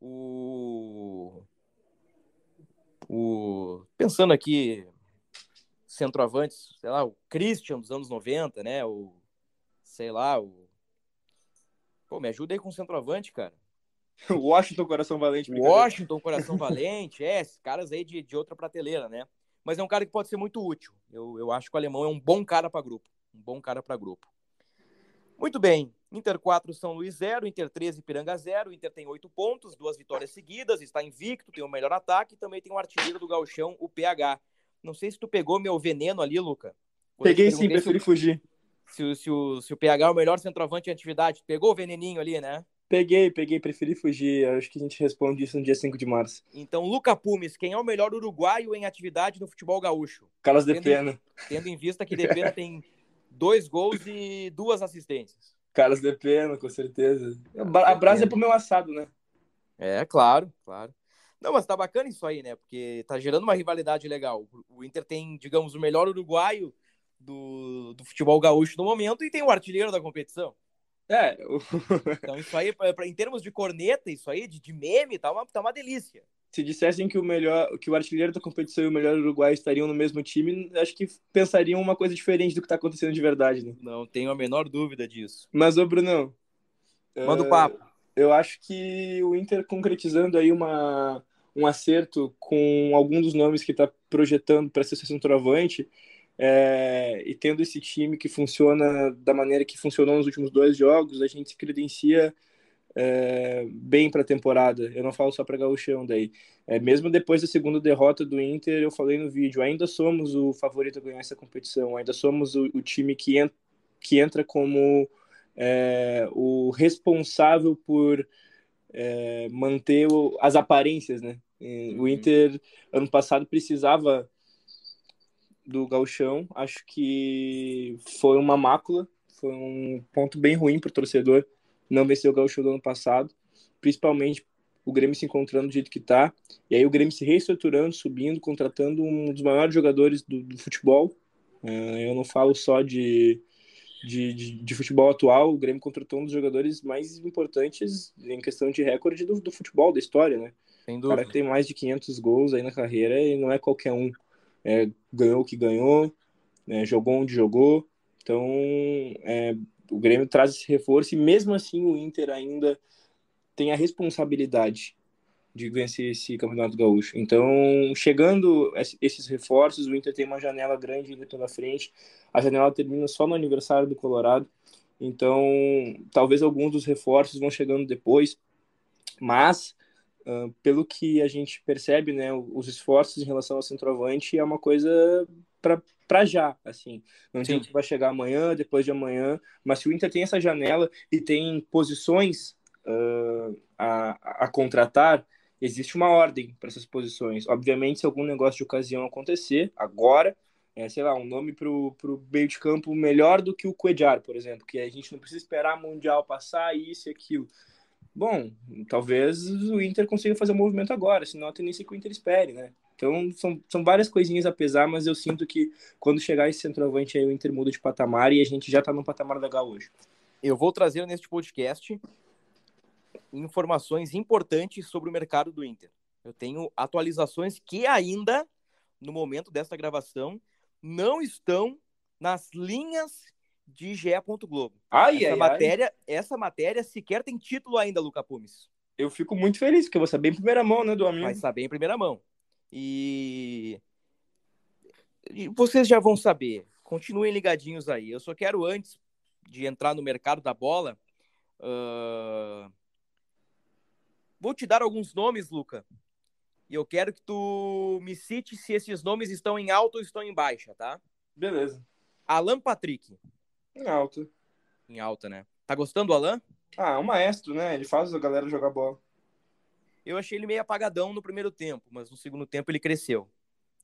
o 0.00 1.42
o 3.08 3.84
pensando 3.96 4.32
aqui 4.32 4.86
centroavantes, 5.84 6.76
sei 6.80 6.90
lá, 6.90 7.04
o 7.04 7.16
Christian 7.28 7.80
dos 7.80 7.90
anos 7.90 8.08
90, 8.08 8.62
né, 8.62 8.84
o 8.84 9.16
sei 9.82 10.12
lá, 10.12 10.40
o 10.40 10.64
Pô, 12.06 12.20
me 12.20 12.28
ajuda 12.28 12.54
aí 12.54 12.60
com 12.60 12.68
o 12.68 12.72
centroavante, 12.72 13.32
cara. 13.32 13.52
Washington 14.30 14.86
Coração 14.86 15.18
Valente. 15.18 15.52
Washington 15.52 16.20
Coração 16.20 16.56
Valente, 16.56 17.24
é, 17.24 17.40
esses 17.40 17.58
caras 17.58 17.92
aí 17.92 18.04
de, 18.04 18.22
de 18.22 18.36
outra 18.36 18.54
prateleira, 18.54 19.08
né? 19.08 19.26
Mas 19.64 19.78
é 19.78 19.82
um 19.82 19.88
cara 19.88 20.04
que 20.04 20.12
pode 20.12 20.28
ser 20.28 20.36
muito 20.36 20.64
útil. 20.64 20.92
Eu, 21.10 21.38
eu 21.38 21.50
acho 21.50 21.70
que 21.70 21.76
o 21.76 21.78
alemão 21.78 22.04
é 22.04 22.08
um 22.08 22.20
bom 22.20 22.44
cara 22.44 22.68
para 22.68 22.82
grupo. 22.82 23.08
Um 23.34 23.40
bom 23.40 23.60
cara 23.60 23.82
para 23.82 23.96
grupo. 23.96 24.26
Muito 25.38 25.58
bem. 25.58 25.92
Inter 26.12 26.38
4, 26.38 26.72
São 26.74 26.92
Luís 26.92 27.16
0, 27.16 27.46
Inter 27.46 27.68
13, 27.68 28.02
Piranga 28.02 28.36
0. 28.36 28.72
Inter 28.72 28.90
tem 28.90 29.06
8 29.06 29.28
pontos, 29.30 29.74
duas 29.74 29.96
vitórias 29.96 30.30
seguidas, 30.30 30.80
está 30.80 31.02
invicto, 31.02 31.50
tem 31.50 31.64
o 31.64 31.68
melhor 31.68 31.92
ataque 31.92 32.34
e 32.34 32.36
também 32.36 32.60
tem 32.60 32.72
o 32.72 32.78
artilheiro 32.78 33.18
do 33.18 33.26
Galchão, 33.26 33.74
o 33.80 33.88
PH. 33.88 34.38
Não 34.82 34.94
sei 34.94 35.10
se 35.10 35.18
tu 35.18 35.26
pegou 35.26 35.58
meu 35.58 35.78
veneno 35.78 36.22
ali, 36.22 36.38
Luca. 36.38 36.74
Peguei 37.20 37.50
sim, 37.50 37.68
preferi 37.68 37.98
se 37.98 38.04
fugir. 38.04 38.42
Se, 38.86 39.02
o, 39.02 39.16
se, 39.16 39.30
o, 39.30 39.60
se 39.62 39.72
o 39.72 39.76
PH 39.76 40.06
é 40.06 40.10
o 40.10 40.14
melhor 40.14 40.38
centroavante 40.38 40.90
em 40.90 40.92
atividade, 40.92 41.42
pegou 41.46 41.72
o 41.72 41.74
veneninho 41.74 42.20
ali, 42.20 42.40
né? 42.40 42.64
Peguei, 42.94 43.28
peguei, 43.28 43.58
preferi 43.58 43.92
fugir. 43.92 44.46
Acho 44.50 44.70
que 44.70 44.78
a 44.78 44.82
gente 44.82 45.00
responde 45.02 45.42
isso 45.42 45.58
no 45.58 45.64
dia 45.64 45.74
5 45.74 45.98
de 45.98 46.06
março. 46.06 46.44
Então, 46.54 46.84
Luca 46.84 47.16
Pumes, 47.16 47.56
quem 47.56 47.72
é 47.72 47.76
o 47.76 47.82
melhor 47.82 48.14
uruguaio 48.14 48.72
em 48.72 48.86
atividade 48.86 49.40
no 49.40 49.48
futebol 49.48 49.80
gaúcho? 49.80 50.28
Carlos 50.40 50.64
de 50.64 50.80
Pena. 50.80 51.20
Tendo 51.48 51.68
em 51.68 51.76
vista 51.76 52.06
que 52.06 52.14
de 52.14 52.28
Pena 52.28 52.52
tem 52.52 52.84
dois 53.28 53.66
gols 53.66 54.00
e 54.06 54.48
duas 54.50 54.80
assistências. 54.80 55.56
Caras 55.72 56.00
de 56.00 56.12
pena, 56.12 56.56
com 56.56 56.68
certeza. 56.68 57.36
A 57.84 57.94
brasa 57.96 58.22
é 58.22 58.28
pro 58.28 58.38
meu 58.38 58.52
assado, 58.52 58.92
né? 58.92 59.08
É, 59.76 60.04
claro, 60.04 60.52
claro. 60.64 60.94
Não, 61.40 61.52
mas 61.52 61.66
tá 61.66 61.76
bacana 61.76 62.08
isso 62.08 62.24
aí, 62.24 62.44
né? 62.44 62.54
Porque 62.54 63.04
tá 63.08 63.18
gerando 63.18 63.42
uma 63.42 63.54
rivalidade 63.54 64.06
legal. 64.06 64.48
O 64.68 64.84
Inter 64.84 65.04
tem, 65.04 65.36
digamos, 65.36 65.74
o 65.74 65.80
melhor 65.80 66.06
uruguaio 66.06 66.72
do, 67.18 67.92
do 67.94 68.04
futebol 68.04 68.38
gaúcho 68.38 68.76
no 68.78 68.84
momento 68.84 69.24
e 69.24 69.30
tem 69.32 69.42
o 69.42 69.50
artilheiro 69.50 69.90
da 69.90 70.00
competição. 70.00 70.54
É. 71.08 71.36
então, 72.22 72.38
isso 72.38 72.56
aí, 72.56 72.72
pra, 72.72 72.92
pra, 72.94 73.06
em 73.06 73.14
termos 73.14 73.42
de 73.42 73.50
corneta, 73.50 74.10
isso 74.10 74.30
aí, 74.30 74.46
de, 74.46 74.60
de 74.60 74.72
meme, 74.72 75.18
tá 75.18 75.30
uma, 75.30 75.46
tá 75.46 75.60
uma 75.60 75.72
delícia 75.72 76.22
se 76.54 76.62
dissessem 76.62 77.08
que 77.08 77.18
o 77.18 77.24
melhor, 77.24 77.76
que 77.78 77.90
o 77.90 77.96
artilheiro 77.96 78.32
da 78.32 78.40
competição 78.40 78.84
e 78.84 78.86
o 78.86 78.92
melhor 78.92 79.18
uruguai 79.18 79.52
estariam 79.52 79.88
no 79.88 79.94
mesmo 79.94 80.22
time, 80.22 80.70
acho 80.76 80.94
que 80.94 81.08
pensariam 81.32 81.80
uma 81.80 81.96
coisa 81.96 82.14
diferente 82.14 82.54
do 82.54 82.60
que 82.60 82.66
está 82.66 82.76
acontecendo 82.76 83.12
de 83.12 83.20
verdade, 83.20 83.64
né? 83.64 83.74
Não 83.80 84.06
tenho 84.06 84.30
a 84.30 84.36
menor 84.36 84.68
dúvida 84.68 85.08
disso. 85.08 85.48
Mas 85.52 85.76
ô 85.76 85.84
Brunão, 85.84 86.32
manda 87.16 87.42
o 87.42 87.46
uh, 87.46 87.50
papo. 87.50 87.84
Eu 88.14 88.32
acho 88.32 88.60
que 88.60 89.20
o 89.24 89.34
Inter 89.34 89.66
concretizando 89.66 90.38
aí 90.38 90.52
uma 90.52 91.24
um 91.56 91.66
acerto 91.66 92.34
com 92.38 92.92
algum 92.94 93.20
dos 93.20 93.34
nomes 93.34 93.62
que 93.62 93.70
está 93.72 93.88
projetando 94.10 94.70
para 94.70 94.82
ser 94.82 94.96
centroavante, 94.96 95.88
é, 96.38 97.22
e 97.24 97.34
tendo 97.34 97.62
esse 97.62 97.80
time 97.80 98.16
que 98.16 98.28
funciona 98.28 99.10
da 99.12 99.32
maneira 99.32 99.64
que 99.64 99.78
funcionou 99.78 100.16
nos 100.16 100.26
últimos 100.26 100.50
dois 100.50 100.76
jogos, 100.76 101.22
a 101.22 101.26
gente 101.26 101.50
se 101.50 101.56
credencia 101.56 102.34
é, 102.94 103.66
bem 103.70 104.10
para 104.10 104.22
a 104.22 104.24
temporada. 104.24 104.90
Eu 104.94 105.02
não 105.02 105.12
falo 105.12 105.32
só 105.32 105.44
para 105.44 105.56
gauchão 105.56 106.04
daí. 106.06 106.32
É, 106.66 106.78
mesmo 106.78 107.10
depois 107.10 107.40
da 107.40 107.46
segunda 107.46 107.80
derrota 107.80 108.24
do 108.24 108.40
Inter, 108.40 108.82
eu 108.82 108.90
falei 108.90 109.18
no 109.18 109.30
vídeo, 109.30 109.62
ainda 109.62 109.86
somos 109.86 110.34
o 110.34 110.52
favorito 110.52 110.98
a 110.98 111.02
ganhar 111.02 111.20
essa 111.20 111.36
competição, 111.36 111.96
ainda 111.96 112.12
somos 112.12 112.54
o, 112.54 112.64
o 112.74 112.82
time 112.82 113.14
que, 113.14 113.38
en 113.38 113.50
que 114.00 114.18
entra 114.18 114.44
como 114.44 115.08
é, 115.56 116.28
o 116.32 116.70
responsável 116.70 117.76
por 117.76 118.26
é, 118.92 119.48
manter 119.50 120.10
o, 120.10 120.36
as 120.40 120.56
aparências, 120.56 121.22
né? 121.22 121.38
O 121.60 122.02
uhum. 122.02 122.08
Inter, 122.08 122.60
ano 122.92 123.08
passado, 123.08 123.46
precisava 123.46 124.28
do 125.66 125.86
gauchão, 125.86 126.46
acho 126.54 126.84
que 126.86 127.96
foi 128.20 128.36
uma 128.36 128.56
mácula, 128.56 129.08
foi 129.40 129.52
um 129.52 130.04
ponto 130.12 130.38
bem 130.38 130.54
ruim 130.54 130.78
para 130.78 130.88
o 130.88 130.92
torcedor, 130.92 131.44
não 131.88 132.06
venceu 132.06 132.30
o 132.30 132.34
Gaúcho 132.34 132.62
do 132.62 132.70
ano 132.70 132.80
passado, 132.80 133.34
principalmente 133.80 134.44
o 134.84 134.92
Grêmio 134.92 135.14
se 135.14 135.24
encontrando 135.24 135.68
do 135.68 135.72
jeito 135.72 135.90
que 135.90 135.98
está, 135.98 136.32
e 136.70 136.76
aí 136.76 136.84
o 136.84 136.90
Grêmio 136.90 137.12
se 137.12 137.24
reestruturando, 137.24 137.94
subindo, 137.94 138.40
contratando 138.40 139.02
um 139.02 139.32
dos 139.32 139.42
maiores 139.42 139.74
jogadores 139.74 140.22
do, 140.22 140.42
do 140.42 140.58
futebol. 140.58 141.16
Uh, 141.62 141.96
eu 141.98 142.14
não 142.14 142.24
falo 142.24 142.54
só 142.54 142.82
de, 142.82 143.40
de, 144.06 144.34
de, 144.34 144.62
de, 144.62 144.74
futebol 144.74 145.10
atual, 145.10 145.52
o 145.52 145.56
Grêmio 145.56 145.80
contratou 145.80 146.20
um 146.20 146.24
dos 146.24 146.32
jogadores 146.32 146.82
mais 146.82 147.16
importantes 147.18 148.12
em 148.22 148.40
questão 148.40 148.70
de 148.70 148.82
recorde 148.82 149.24
do, 149.24 149.40
do 149.40 149.50
futebol, 149.50 149.92
da 149.92 149.98
história, 149.98 150.36
né? 150.36 150.52
O 150.86 151.08
cara 151.08 151.24
que 151.24 151.32
tem 151.32 151.42
mais 151.42 151.66
de 151.66 151.72
500 151.72 152.18
gols 152.18 152.52
aí 152.52 152.62
na 152.62 152.70
carreira 152.70 153.18
e 153.18 153.38
não 153.38 153.50
é 153.50 153.58
qualquer 153.58 153.92
um. 153.92 154.12
É, 154.64 154.88
ganhou 155.12 155.42
o 155.42 155.44
que 155.44 155.56
ganhou, 155.56 156.14
né, 156.66 156.84
jogou 156.86 157.14
onde 157.14 157.34
jogou. 157.34 157.86
Então, 158.22 158.46
é, 159.22 159.54
o 159.90 159.98
Grêmio 159.98 160.26
traz 160.26 160.52
esse 160.52 160.66
reforço 160.66 161.14
e 161.14 161.18
mesmo 161.18 161.52
assim 161.52 161.84
o 161.84 161.96
Inter 161.96 162.30
ainda 162.30 162.78
tem 163.54 163.70
a 163.72 163.76
responsabilidade 163.76 164.96
de 165.54 165.70
vencer 165.70 166.10
esse 166.10 166.36
Campeonato 166.36 166.76
Gaúcho. 166.76 167.16
Então, 167.16 167.46
chegando 167.94 168.72
esses 169.00 169.26
reforços, 169.28 169.86
o 169.86 169.94
Inter 169.94 170.12
tem 170.12 170.26
uma 170.26 170.40
janela 170.40 170.76
grande 170.76 171.12
ainda 171.12 171.26
pela 171.26 171.46
frente. 171.46 171.92
A 172.32 172.40
janela 172.40 172.72
termina 172.72 173.06
só 173.06 173.26
no 173.26 173.34
aniversário 173.34 173.88
do 173.88 173.94
Colorado. 173.94 174.48
Então, 175.00 175.44
talvez 176.12 176.42
alguns 176.42 176.72
dos 176.72 176.84
reforços 176.84 177.38
vão 177.38 177.50
chegando 177.50 177.86
depois, 177.86 178.36
mas 179.20 179.76
uh, 180.26 180.52
pelo 180.62 180.84
que 180.84 181.20
a 181.22 181.28
gente 181.28 181.62
percebe, 181.64 182.12
né, 182.12 182.32
os 182.32 182.68
esforços 182.68 183.22
em 183.22 183.26
relação 183.26 183.56
ao 183.56 183.62
centroavante 183.62 184.38
é 184.38 184.44
uma 184.44 184.58
coisa 184.58 185.26
para 186.06 186.24
já, 186.24 186.56
assim. 186.64 187.02
Não 187.32 187.44
sei 187.44 187.62
se 187.62 187.72
vai 187.72 187.82
chegar 187.82 188.10
amanhã, 188.10 188.54
depois 188.54 188.84
de 188.84 188.90
amanhã, 188.90 189.40
mas 189.64 189.78
se 189.78 189.88
o 189.88 189.92
Inter 189.92 190.10
tem 190.10 190.22
essa 190.22 190.40
janela 190.40 190.90
e 191.10 191.20
tem 191.20 191.60
posições 191.70 192.56
uh, 192.86 193.58
a, 193.78 194.44
a 194.44 194.48
contratar, 194.48 195.26
existe 195.60 195.96
uma 195.96 196.10
ordem 196.10 196.54
para 196.60 196.68
essas 196.68 196.84
posições. 196.84 197.48
Obviamente, 197.48 198.00
se 198.00 198.06
algum 198.06 198.24
negócio 198.24 198.58
de 198.58 198.64
ocasião 198.64 199.04
acontecer, 199.06 199.72
agora, 199.74 200.36
é, 200.76 200.88
sei 200.88 201.02
lá, 201.02 201.14
um 201.14 201.24
nome 201.24 201.52
para 201.52 201.70
o 201.70 201.96
meio 202.30 202.48
de 202.48 202.58
campo 202.58 202.94
melhor 202.94 203.40
do 203.40 203.54
que 203.54 203.66
o 203.66 203.74
Cuejar, 203.74 204.20
por 204.20 204.36
exemplo, 204.36 204.66
que 204.66 204.78
a 204.78 204.90
gente 204.90 205.12
não 205.12 205.18
precisa 205.18 205.42
esperar 205.42 205.80
Mundial 205.80 206.24
passar, 206.24 206.76
isso 206.76 207.08
e 207.08 207.12
aquilo. 207.12 207.48
Bom, 208.14 208.50
talvez 208.88 209.44
o 209.46 209.80
Inter 209.80 210.06
consiga 210.06 210.36
fazer 210.36 210.52
o 210.52 210.54
um 210.54 210.58
movimento 210.58 210.92
agora, 210.92 211.26
senão 211.26 211.48
a 211.48 211.52
tendência 211.52 211.84
que 211.84 211.92
o 211.92 211.96
Inter 211.96 212.12
espere, 212.12 212.52
né? 212.52 212.72
Então, 212.94 213.32
são, 213.32 213.60
são 213.68 213.82
várias 213.82 214.08
coisinhas 214.08 214.46
a 214.46 214.52
pesar, 214.52 214.86
mas 214.86 215.06
eu 215.06 215.14
sinto 215.16 215.44
que 215.44 215.72
quando 215.98 216.20
chegar 216.20 216.48
esse 216.48 216.60
centroavante 216.60 217.18
aí, 217.18 217.24
o 217.24 217.32
Inter 217.32 217.52
muda 217.52 217.70
de 217.70 217.80
patamar 217.80 218.32
e 218.32 218.40
a 218.40 218.44
gente 218.44 218.70
já 218.70 218.78
está 218.78 218.92
no 218.92 219.02
patamar 219.02 219.38
legal 219.38 219.68
hoje. 219.68 219.90
Eu 220.40 220.56
vou 220.56 220.70
trazer 220.70 221.04
neste 221.06 221.28
podcast 221.28 222.00
informações 223.32 224.14
importantes 224.14 224.86
sobre 224.86 225.10
o 225.10 225.12
mercado 225.12 225.50
do 225.50 225.64
Inter. 225.64 225.90
Eu 226.24 226.32
tenho 226.32 226.70
atualizações 226.76 227.58
que 227.58 227.84
ainda, 227.84 228.46
no 229.00 229.12
momento 229.12 229.50
desta 229.50 229.76
gravação, 229.76 230.40
não 230.80 231.20
estão 231.20 231.78
nas 232.20 232.48
linhas 232.54 233.24
de 233.66 233.94
GE. 233.94 234.10
Globo. 234.46 234.74
Ai, 234.90 235.24
essa 235.24 235.32
ai, 235.32 235.36
matéria, 235.36 235.86
ai. 235.86 236.14
essa 236.14 236.36
matéria 236.36 236.82
sequer 236.82 237.22
tem 237.22 237.36
título 237.38 237.78
ainda, 237.78 238.00
Luca 238.00 238.22
Pumes. 238.22 238.68
Eu 238.96 239.10
fico 239.10 239.34
muito 239.34 239.58
feliz, 239.58 239.86
porque 239.86 239.96
eu 239.96 240.00
vou 240.00 240.06
saber 240.06 240.28
em 240.28 240.34
primeira 240.34 240.62
mão, 240.62 240.84
né, 240.84 240.94
do 240.94 241.06
amigo. 241.06 241.24
Vai 241.24 241.34
saber 241.34 241.62
em 241.62 241.68
primeira 241.68 241.98
mão. 241.98 242.20
E... 242.70 243.80
e 245.30 245.48
vocês 245.48 245.88
já 245.88 245.98
vão 245.98 246.16
saber. 246.16 246.66
Continuem 246.82 247.32
ligadinhos 247.32 247.88
aí. 247.88 248.10
Eu 248.10 248.20
só 248.20 248.34
quero, 248.34 248.64
antes 248.64 248.98
de 249.48 249.66
entrar 249.66 249.94
no 249.94 250.02
mercado 250.02 250.40
da 250.40 250.54
bola, 250.54 250.96
uh... 251.60 252.72
Vou 254.38 254.54
te 254.54 254.66
dar 254.66 254.82
alguns 254.82 255.14
nomes, 255.14 255.50
Luca. 255.50 255.84
E 256.68 256.74
eu 256.74 256.84
quero 256.84 257.12
que 257.12 257.22
tu 257.22 257.98
me 258.02 258.14
cite 258.14 258.56
se 258.56 258.72
esses 258.72 259.02
nomes 259.02 259.30
estão 259.30 259.58
em 259.58 259.70
alta 259.70 259.98
ou 259.98 260.02
estão 260.02 260.22
em 260.22 260.34
baixa, 260.34 260.74
tá? 260.74 261.00
Beleza. 261.34 261.84
Alan 262.26 262.60
Patrick. 262.60 263.18
Em 263.74 263.86
alta. 263.86 264.28
Em 264.88 265.00
alta, 265.00 265.28
né? 265.28 265.46
Tá 265.66 265.74
gostando 265.74 266.08
do 266.08 266.14
Alan? 266.14 266.40
Ah, 266.76 266.92
é 266.92 266.98
um 266.98 267.02
maestro, 267.02 267.54
né? 267.54 267.74
Ele 267.74 267.84
faz 267.84 268.12
a 268.14 268.18
galera 268.18 268.48
jogar 268.48 268.70
bola. 268.70 268.98
Eu 270.04 270.18
achei 270.18 270.36
ele 270.36 270.46
meio 270.46 270.60
apagadão 270.60 271.12
no 271.12 271.22
primeiro 271.22 271.50
tempo, 271.50 271.84
mas 271.90 272.10
no 272.10 272.16
segundo 272.16 272.46
tempo 272.46 272.70
ele 272.70 272.80
cresceu. 272.80 273.28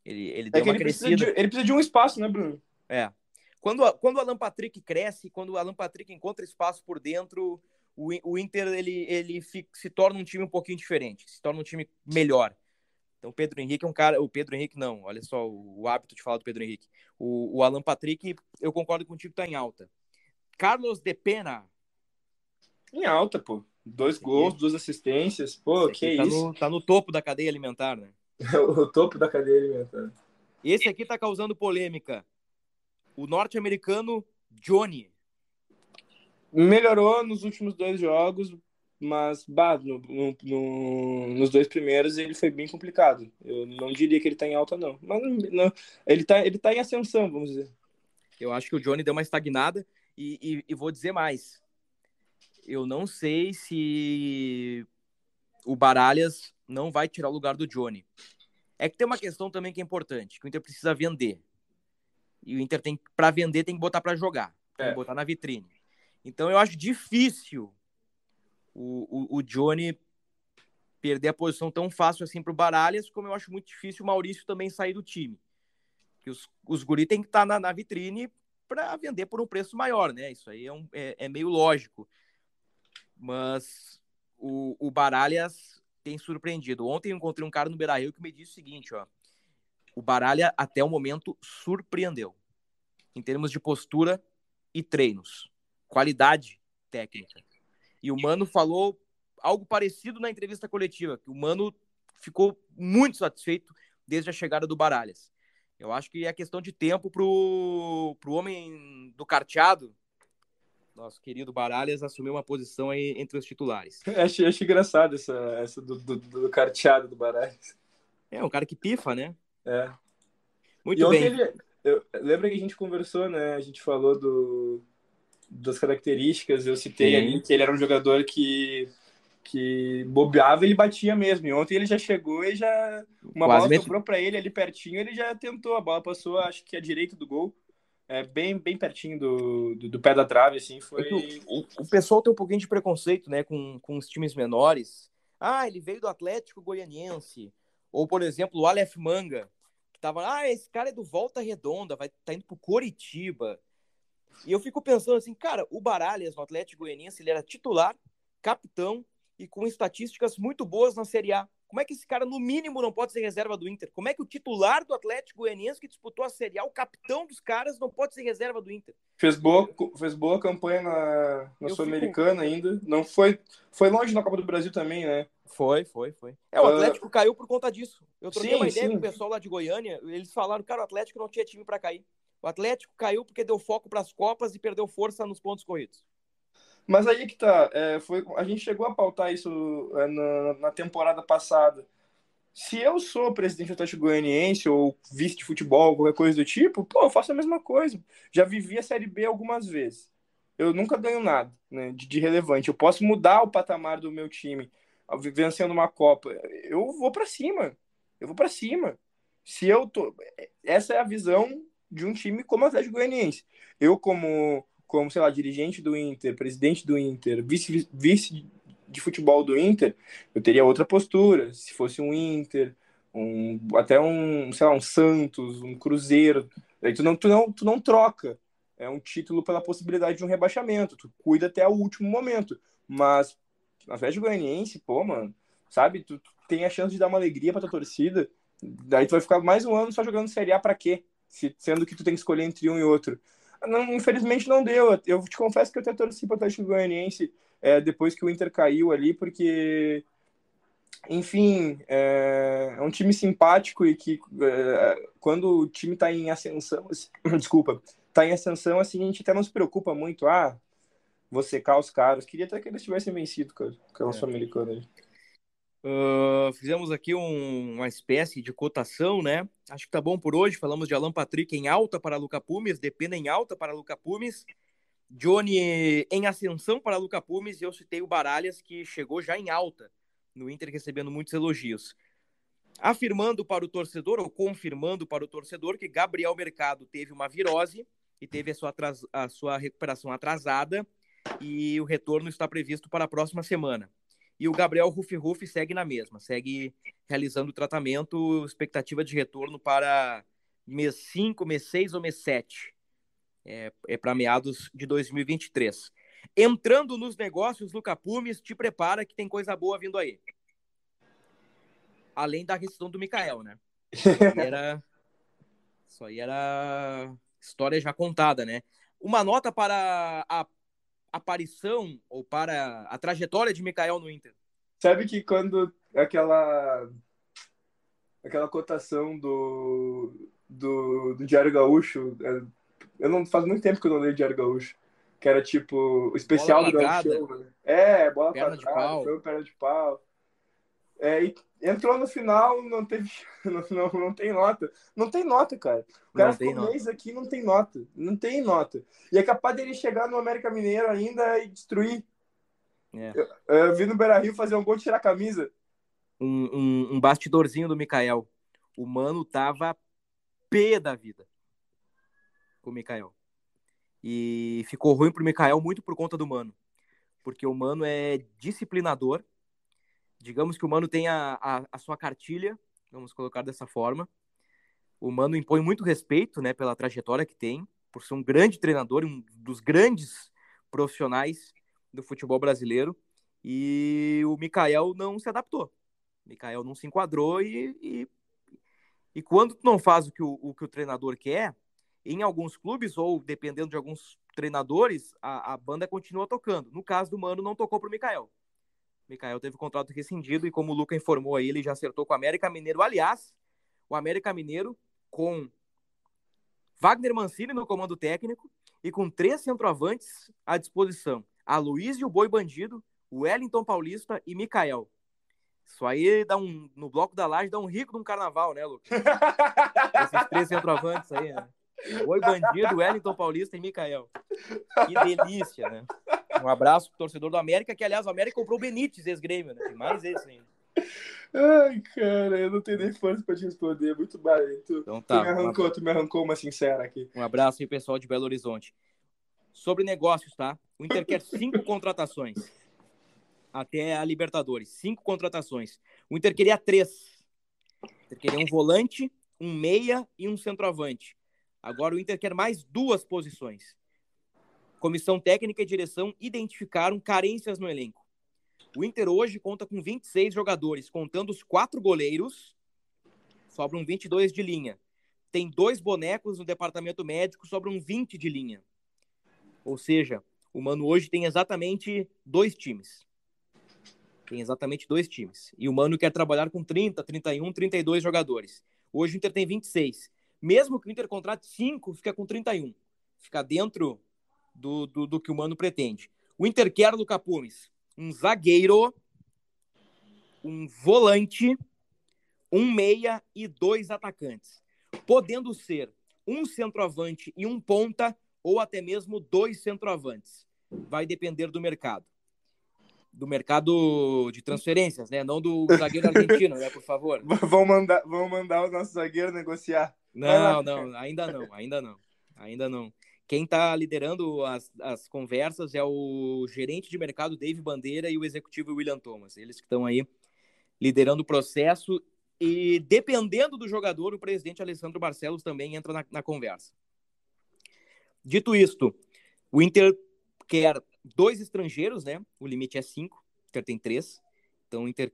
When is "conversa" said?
526.22-526.72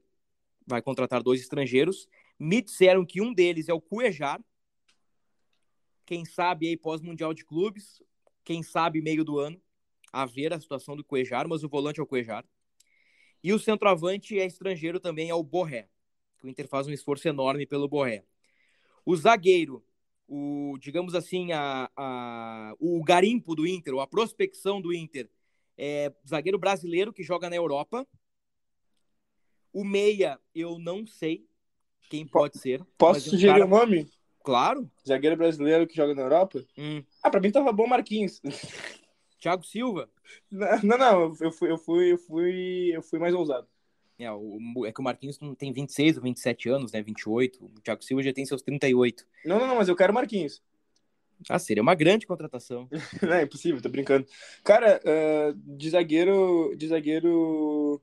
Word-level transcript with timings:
vai 0.67 0.83
contratar 0.83 1.23
dois 1.23 1.41
estrangeiros. 1.41 2.09
Me 2.39 2.61
disseram 2.61 3.05
que 3.05 3.21
um 3.21 3.33
deles 3.33 3.69
é 3.69 3.73
o 3.73 3.81
Cuejar, 3.81 4.43
quem 6.05 6.25
sabe 6.25 6.69
aí 6.69 6.77
pós-mundial 6.77 7.35
de 7.35 7.45
clubes, 7.45 8.03
quem 8.45 8.63
sabe 8.63 9.01
meio 9.01 9.25
do 9.25 9.39
ano, 9.39 9.61
a 10.13 10.25
ver 10.25 10.53
a 10.53 10.61
situação 10.61 10.97
do 10.97 11.05
Cuejar, 11.05 11.49
mas 11.49 11.65
o 11.65 11.69
volante 11.69 11.99
é 11.99 12.03
o 12.03 12.07
Cuejar. 12.07 12.45
E 13.43 13.53
o 13.53 13.59
centroavante 13.59 14.39
é 14.39 14.47
estrangeiro 14.47 15.01
também, 15.01 15.31
é 15.31 15.35
o 15.35 15.43
Borré. 15.43 15.89
O 16.43 16.49
Inter 16.49 16.69
faz 16.69 16.87
um 16.87 16.93
esforço 16.93 17.27
enorme 17.29 17.67
pelo 17.67 17.89
Borré. 17.89 18.25
O 19.05 19.17
zagueiro, 19.17 19.85
o, 20.29 20.77
digamos 20.81 21.15
assim, 21.15 21.53
a, 21.53 21.91
a, 21.97 22.75
o 22.79 23.03
garimpo 23.03 23.55
do 23.55 23.67
Inter, 23.67 23.95
ou 23.95 24.01
a 24.01 24.07
prospecção 24.07 24.81
do 24.81 24.93
Inter, 24.93 25.29
é 25.77 26.13
zagueiro 26.27 26.59
brasileiro 26.59 27.13
que 27.13 27.23
joga 27.23 27.51
na 27.51 27.57
Europa. 27.57 28.07
O 29.73 29.85
meia, 29.85 30.41
eu 30.55 30.79
não 30.79 31.07
sei 31.07 31.47
quem 32.09 32.27
pode 32.27 32.59
ser. 32.59 32.85
Posso 32.97 33.31
sugerir 33.31 33.51
o 33.51 33.55
cara... 33.55 33.67
um 33.67 33.69
nome? 33.69 34.11
Claro. 34.43 34.91
Zagueiro 35.07 35.37
brasileiro 35.37 35.87
que 35.87 35.97
joga 35.97 36.15
na 36.15 36.23
Europa? 36.23 36.65
Hum. 36.79 37.03
Ah, 37.23 37.31
pra 37.31 37.41
mim 37.41 37.51
tava 37.51 37.73
bom 37.73 37.87
Marquinhos. 37.87 38.41
Thiago 39.41 39.65
Silva? 39.65 40.09
Não, 40.51 40.97
não, 40.99 41.37
eu 41.41 41.53
fui, 41.53 41.71
eu 41.71 41.79
fui, 41.79 42.13
eu 42.13 42.19
fui, 42.19 42.91
eu 42.95 43.03
fui 43.03 43.19
mais 43.19 43.35
ousado. 43.35 43.69
É, 44.19 44.33
o, 44.33 44.87
é 44.87 44.93
que 44.93 45.01
o 45.01 45.05
Marquinhos 45.05 45.39
não 45.41 45.55
tem 45.55 45.73
26 45.73 46.17
ou 46.17 46.23
27 46.23 46.69
anos, 46.71 46.93
né? 46.93 47.03
28. 47.03 47.65
O 47.65 47.81
Thiago 47.83 48.03
Silva 48.03 48.23
já 48.23 48.33
tem 48.33 48.47
seus 48.47 48.63
38. 48.63 49.27
Não, 49.45 49.59
não, 49.59 49.67
não, 49.67 49.77
mas 49.77 49.89
eu 49.89 49.97
quero 49.97 50.15
Marquinhos. 50.15 50.63
Ah, 51.49 51.59
seria 51.59 51.83
uma 51.83 51.95
grande 51.95 52.27
contratação. 52.27 52.89
não, 53.23 53.35
é 53.35 53.43
impossível, 53.43 53.81
tô 53.81 53.89
brincando. 53.89 54.27
Cara, 54.65 55.01
uh, 55.05 55.77
de 55.77 55.91
zagueiro, 55.91 56.75
de 56.77 56.89
zagueiro 56.89 58.01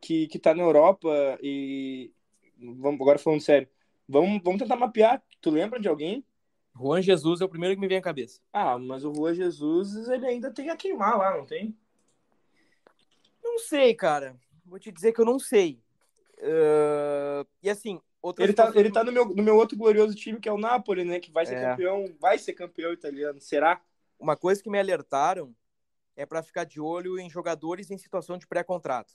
que, 0.00 0.26
que 0.28 0.38
tá 0.38 0.54
na 0.54 0.62
Europa 0.62 1.38
e. 1.42 2.12
Vamos, 2.58 3.00
agora 3.00 3.18
falando 3.18 3.40
sério. 3.40 3.68
Vamos, 4.08 4.40
vamos 4.42 4.60
tentar 4.60 4.76
mapear. 4.76 5.22
Tu 5.40 5.50
lembra 5.50 5.80
de 5.80 5.88
alguém? 5.88 6.24
Juan 6.78 7.02
Jesus 7.02 7.40
é 7.40 7.44
o 7.44 7.48
primeiro 7.48 7.74
que 7.74 7.80
me 7.80 7.88
vem 7.88 7.98
à 7.98 8.02
cabeça. 8.02 8.40
Ah, 8.52 8.78
mas 8.78 9.04
o 9.04 9.12
Juan 9.12 9.34
Jesus, 9.34 10.08
ele 10.08 10.26
ainda 10.26 10.50
tem 10.50 10.70
a 10.70 10.76
queimar 10.76 11.18
lá, 11.18 11.36
não 11.36 11.46
tem? 11.46 11.76
Não 13.42 13.58
sei, 13.58 13.94
cara. 13.94 14.36
Vou 14.64 14.78
te 14.78 14.92
dizer 14.92 15.12
que 15.12 15.20
eu 15.20 15.24
não 15.24 15.38
sei. 15.38 15.80
Uh... 16.38 17.46
E 17.62 17.70
assim, 17.70 18.00
ele 18.38 18.52
tá, 18.52 18.72
ele 18.74 18.90
tá 18.90 19.04
no 19.04 19.12
meu, 19.12 19.26
no 19.26 19.42
meu 19.42 19.56
outro 19.56 19.76
glorioso 19.76 20.14
time, 20.14 20.40
que 20.40 20.48
é 20.48 20.52
o 20.52 20.58
Napoli, 20.58 21.04
né? 21.04 21.20
Que 21.20 21.30
vai 21.30 21.46
ser 21.46 21.56
é. 21.56 21.70
campeão, 21.70 22.16
vai 22.20 22.38
ser 22.38 22.52
campeão 22.54 22.92
italiano. 22.92 23.40
Será? 23.40 23.80
Uma 24.18 24.36
coisa 24.36 24.62
que 24.62 24.70
me 24.70 24.78
alertaram 24.78 25.54
é 26.16 26.24
para 26.24 26.42
ficar 26.42 26.64
de 26.64 26.80
olho 26.80 27.18
em 27.18 27.28
jogadores 27.28 27.90
em 27.90 27.98
situação 27.98 28.38
de 28.38 28.46
pré-contrato. 28.46 29.14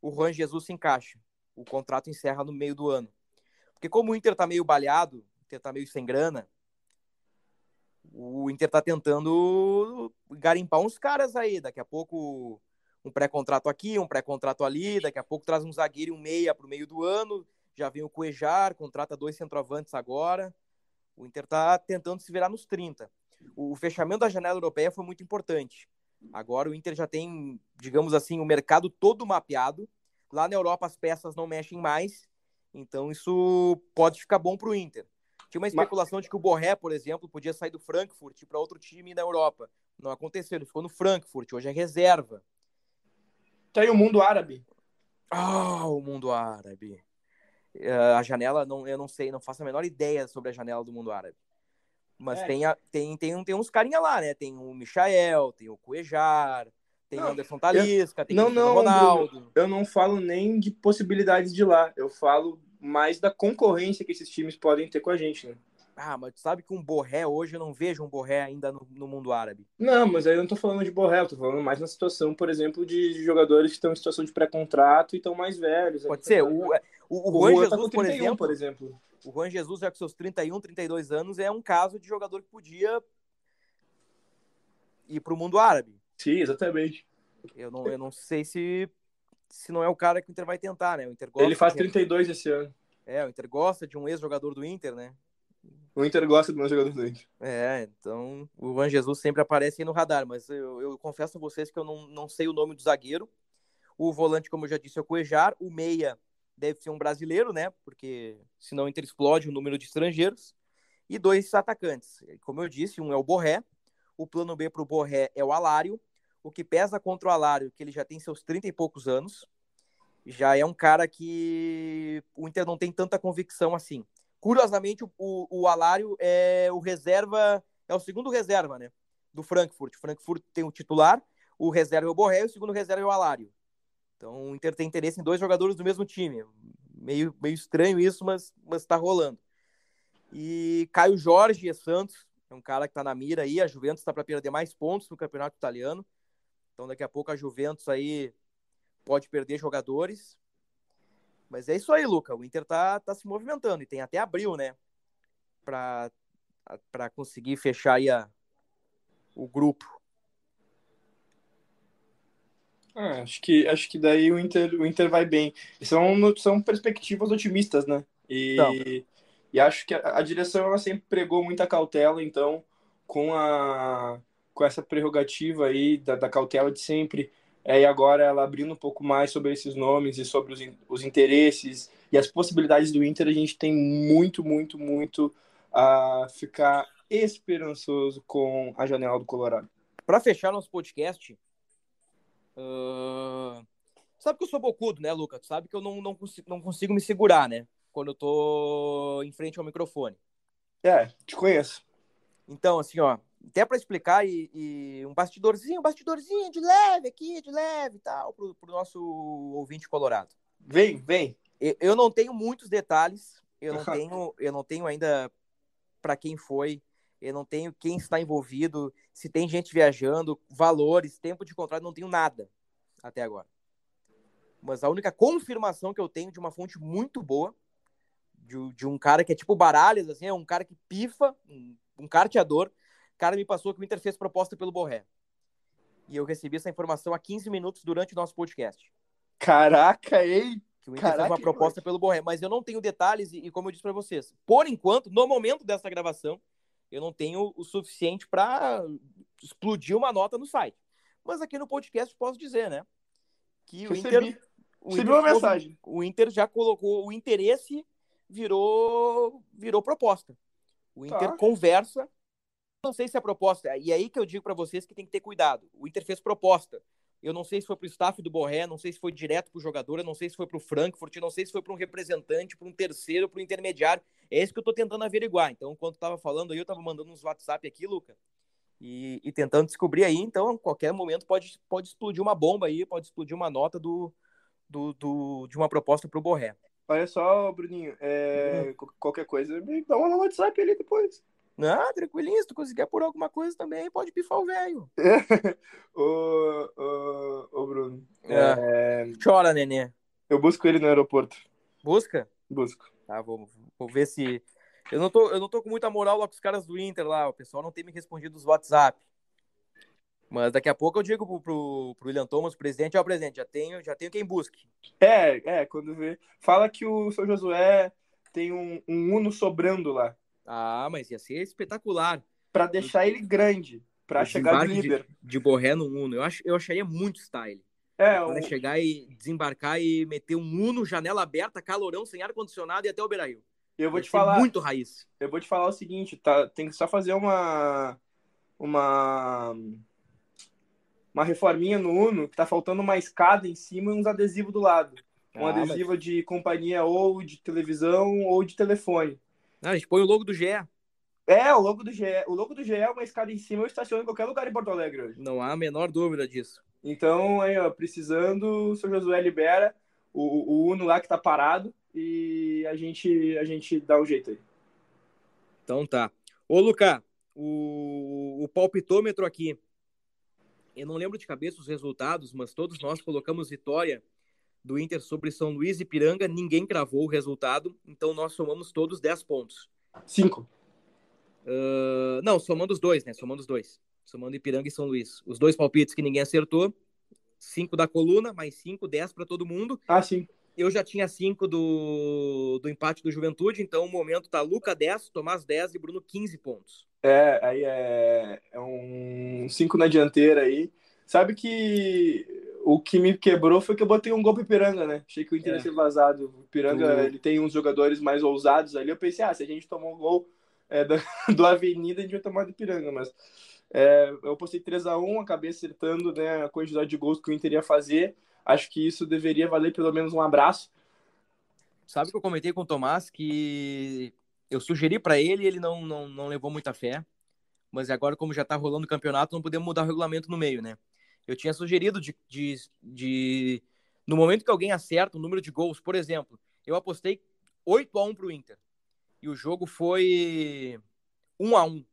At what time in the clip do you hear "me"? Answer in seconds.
196.92-197.00, 233.36-233.44, 289.60-289.84, 307.82-307.90, 402.98-403.16